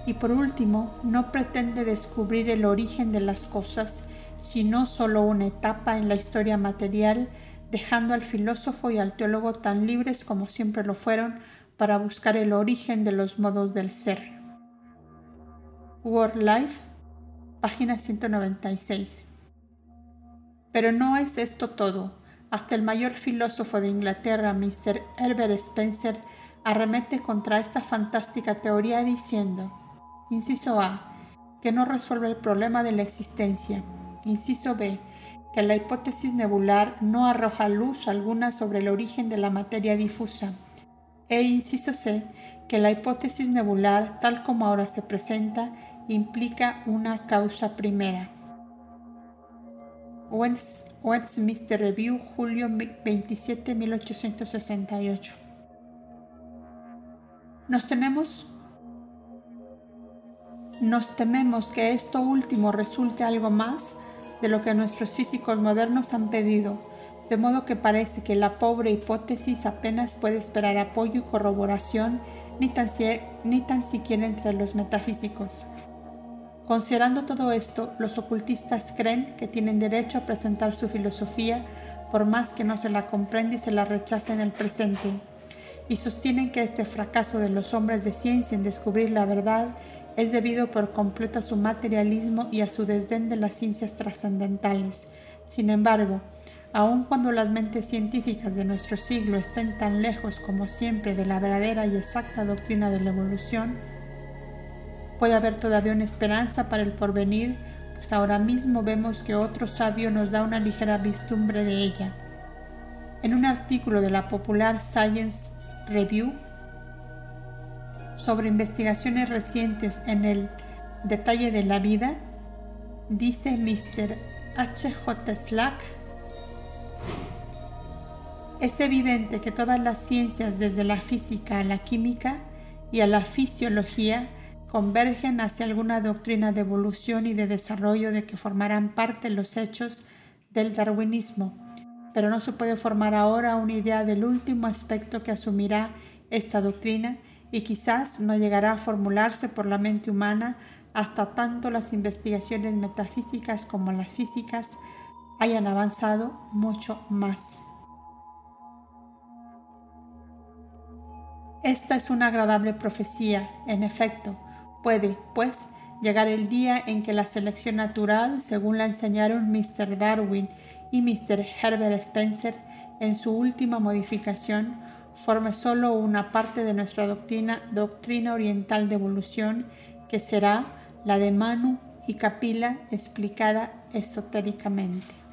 Y 0.07 0.15
por 0.15 0.31
último, 0.31 0.95
no 1.03 1.33
pretende 1.33 1.85
descubrir 1.85 2.51
el 2.51 2.65
origen 2.65 3.13
de 3.13 3.21
las 3.21 3.45
cosas, 3.45 4.07
sino 4.41 4.87
solo 4.87 5.23
una 5.23 5.47
etapa 5.47 5.97
en 5.97 6.09
la 6.09 6.15
historia 6.15 6.57
material, 6.57 7.29
dejando 7.71 8.15
al 8.15 8.23
filósofo 8.23 8.91
y 8.91 8.99
al 8.99 9.17
teólogo 9.17 9.53
tan 9.53 9.87
libres 9.87 10.25
como 10.25 10.49
siempre 10.49 10.85
lo 10.85 10.95
fueron 10.95 11.39
para 11.77 11.99
buscar 11.99 12.37
el 12.37 12.53
origen 12.53 13.05
de 13.05 13.13
los 13.13 13.39
modos 13.39 13.75
del 13.75 13.91
ser. 13.91 14.33
World 16.03 16.43
Life, 16.43 16.81
página 17.61 17.99
196. 17.99 19.25
Pero 20.73 20.93
no 20.93 21.17
es 21.17 21.39
esto 21.39 21.71
todo 21.71 22.25
hasta 22.55 22.77
el 22.77 22.83
mayor 22.83 23.17
filósofo 23.17 23.81
de 23.81 23.89
Inglaterra, 23.89 24.53
Mr. 24.53 25.03
Herbert 25.19 25.59
Spencer, 25.59 26.17
arremete 26.63 27.19
contra 27.19 27.59
esta 27.59 27.83
fantástica 27.83 28.55
teoría 28.55 29.03
diciendo, 29.03 29.73
inciso 30.31 30.81
A, 30.81 31.13
que 31.61 31.73
no 31.73 31.85
resuelve 31.85 32.29
el 32.29 32.37
problema 32.37 32.85
de 32.85 32.93
la 32.93 33.03
existencia, 33.03 33.83
inciso 34.25 34.77
B, 34.77 35.01
que 35.55 35.63
la 35.63 35.77
hipótesis 35.77 36.35
nebular 36.35 36.97
no 37.01 37.27
arroja 37.27 37.69
luz 37.69 38.09
alguna 38.09 38.51
sobre 38.51 38.81
el 38.81 38.89
origen 38.89 39.29
de 39.29 39.37
la 39.37 39.51
materia 39.51 39.97
difusa, 39.97 40.53
e 41.29 41.43
inciso 41.43 41.95
C, 41.95 42.25
que 42.69 42.79
la 42.79 42.91
hipótesis 42.91 43.49
nebular, 43.49 44.19
tal 44.21 44.43
como 44.43 44.67
ahora 44.67 44.89
se 44.89 45.01
presenta, 45.01 45.71
implica 46.09 46.83
una 46.87 47.27
causa 47.27 47.77
primera. 47.77 48.31
Westminster 51.03 51.79
Review, 51.79 52.19
julio 52.35 52.69
27, 53.05 53.75
1868. 53.77 55.35
Nos 57.69 57.87
tenemos 57.87 58.51
nos 60.81 61.15
tememos 61.15 61.69
que 61.69 61.93
esto 61.93 62.21
último 62.21 62.73
resulte 62.73 63.23
algo 63.23 63.49
más 63.49 63.95
de 64.41 64.49
lo 64.49 64.61
que 64.61 64.75
nuestros 64.75 65.11
físicos 65.11 65.59
modernos 65.59 66.15
han 66.15 66.31
pedido, 66.31 66.79
de 67.31 67.37
modo 67.37 67.65
que 67.65 67.77
parece 67.77 68.23
que 68.23 68.37
la 68.37 68.59
pobre 68.59 68.91
hipótesis 68.91 69.67
apenas 69.67 70.17
puede 70.17 70.37
esperar 70.37 70.77
apoyo 70.77 71.21
y 71.21 71.23
corroboración 71.23 72.21
ni 72.59 72.69
tan, 72.69 73.83
siquiera 73.85 74.27
entre 74.27 74.53
los 74.53 74.75
metafísicos. 74.75 75.65
Considerando 76.67 77.25
todo 77.25 77.53
esto, 77.53 77.93
los 77.99 78.17
ocultistas 78.19 78.93
creen 78.97 79.35
que 79.37 79.49
tienen 79.49 79.79
derecho 79.79 80.19
a 80.19 80.27
presentar 80.27 80.75
su 80.75 80.89
filosofía 80.89 81.65
por 82.11 82.25
más 82.25 82.51
que 82.51 82.65
no 82.65 82.77
se 82.77 82.91
la 82.91 83.07
comprenda 83.07 83.57
y 83.57 83.59
se 83.59 83.71
la 83.71 83.85
rechace 83.85 84.33
en 84.33 84.41
el 84.41 84.53
presente, 84.53 85.11
y 85.89 85.97
sostienen 85.97 86.53
que 86.53 86.63
este 86.63 86.85
fracaso 86.85 87.39
de 87.39 87.49
los 87.49 87.75
hombres 87.75 88.05
de 88.05 88.13
ciencia 88.13 88.55
en 88.55 88.63
descubrir 88.63 89.11
la 89.11 89.27
verdad 89.27 89.69
es 90.17 90.33
debido 90.33 90.71
por 90.71 90.93
completo 90.93 91.39
a 91.39 91.43
su 91.43 91.57
materialismo 91.57 92.49
y 92.51 92.61
a 92.61 92.69
su 92.69 92.87
desdén 92.87 93.29
de 93.29 93.37
las 93.37 93.55
ciencias 93.55 93.97
trascendentales. 93.97 95.09
Sin 95.49 95.71
embargo, 95.71 96.21
aun 96.73 97.05
cuando 97.05 97.33
las 97.33 97.51
mentes 97.51 97.87
científicas 97.87 98.55
de 98.55 98.65
nuestro 98.65 98.97
siglo 98.97 99.37
estén 99.37 99.77
tan 99.79 100.03
lejos 100.03 100.41
como 100.41 100.67
siempre 100.67 101.15
de 101.15 101.27
la 101.27 101.41
verdadera 101.41 101.87
y 101.87 101.97
exacta 101.97 102.45
doctrina 102.45 102.91
de 102.91 103.01
la 103.01 103.11
evolución, 103.11 103.77
puede 105.19 105.35
haber 105.35 105.59
todavía 105.59 105.93
una 105.93 106.05
esperanza 106.05 106.69
para 106.69 106.83
el 106.83 106.93
porvenir, 106.93 107.57
pues 107.95 108.13
ahora 108.13 108.39
mismo 108.39 108.83
vemos 108.83 109.23
que 109.23 109.35
otro 109.35 109.67
sabio 109.67 110.11
nos 110.11 110.31
da 110.31 110.43
una 110.43 110.61
ligera 110.61 110.99
vislumbre 110.99 111.65
de 111.65 111.73
ella. 111.73 112.13
En 113.23 113.35
un 113.35 113.45
artículo 113.47 114.01
de 114.01 114.11
la 114.11 114.29
popular 114.29 114.81
Science 114.81 115.53
Review, 115.89 116.33
sobre 118.25 118.49
investigaciones 118.49 119.29
recientes 119.29 120.01
en 120.07 120.25
el 120.25 120.49
detalle 121.05 121.51
de 121.51 121.63
la 121.63 121.79
vida, 121.79 122.17
dice 123.11 123.59
Mr. 123.59 124.17
H. 124.57 124.93
J. 124.93 125.37
Slack, 125.37 125.83
es 128.61 128.81
evidente 128.81 129.41
que 129.41 129.51
todas 129.51 129.79
las 129.79 129.99
ciencias, 129.99 130.59
desde 130.59 130.85
la 130.85 131.01
física 131.01 131.59
a 131.59 131.65
la 131.65 131.79
química 131.79 132.39
y 132.91 133.01
a 133.01 133.07
la 133.07 133.25
fisiología, 133.25 134.31
convergen 134.71 135.41
hacia 135.41 135.67
alguna 135.67 136.01
doctrina 136.01 136.51
de 136.53 136.63
evolución 136.63 137.27
y 137.27 137.35
de 137.35 137.47
desarrollo 137.47 138.11
de 138.11 138.25
que 138.25 138.39
formarán 138.39 138.95
parte 138.95 139.29
los 139.29 139.57
hechos 139.57 140.05
del 140.51 140.75
darwinismo, 140.75 141.59
pero 142.15 142.31
no 142.31 142.41
se 142.41 142.53
puede 142.53 142.77
formar 142.77 143.15
ahora 143.15 143.57
una 143.57 143.75
idea 143.75 144.05
del 144.05 144.25
último 144.25 144.67
aspecto 144.67 145.23
que 145.23 145.33
asumirá 145.33 145.91
esta 146.31 146.63
doctrina 146.63 147.19
y 147.55 147.61
quizás 147.61 148.19
no 148.19 148.37
llegará 148.37 148.73
a 148.73 148.79
formularse 148.79 149.49
por 149.49 149.65
la 149.65 149.79
mente 149.79 150.11
humana 150.11 150.57
hasta 150.93 151.37
tanto 151.37 151.71
las 151.71 151.93
investigaciones 151.93 152.75
metafísicas 152.75 153.65
como 153.65 153.93
las 153.93 154.13
físicas 154.13 154.71
hayan 155.39 155.69
avanzado 155.69 156.49
mucho 156.51 157.07
más. 157.11 157.61
Esta 161.63 161.95
es 161.95 162.11
una 162.11 162.27
agradable 162.27 162.75
profecía, 162.75 163.49
en 163.69 163.85
efecto. 163.85 164.37
Puede, 164.83 165.17
pues, 165.37 165.69
llegar 166.03 166.27
el 166.27 166.49
día 166.49 166.83
en 166.85 167.05
que 167.05 167.13
la 167.13 167.25
selección 167.25 167.77
natural, 167.77 168.43
según 168.43 168.79
la 168.79 168.87
enseñaron 168.87 169.53
Mr. 169.53 169.97
Darwin 169.97 170.49
y 170.91 171.03
Mr. 171.03 171.47
Herbert 171.63 172.01
Spencer 172.01 172.57
en 172.99 173.15
su 173.15 173.31
última 173.31 173.79
modificación, 173.79 174.75
forme 175.15 175.53
solo 175.53 175.93
una 175.93 176.33
parte 176.33 176.65
de 176.65 176.75
nuestra 176.75 177.07
doctrina, 177.07 177.63
doctrina 177.73 178.35
oriental 178.35 178.89
de 178.89 178.97
evolución, 178.97 179.67
que 180.09 180.21
será 180.21 180.65
la 181.05 181.19
de 181.19 181.31
Manu 181.31 181.79
y 182.07 182.15
Capila 182.15 182.79
explicada 182.91 183.73
esotéricamente. 183.93 185.24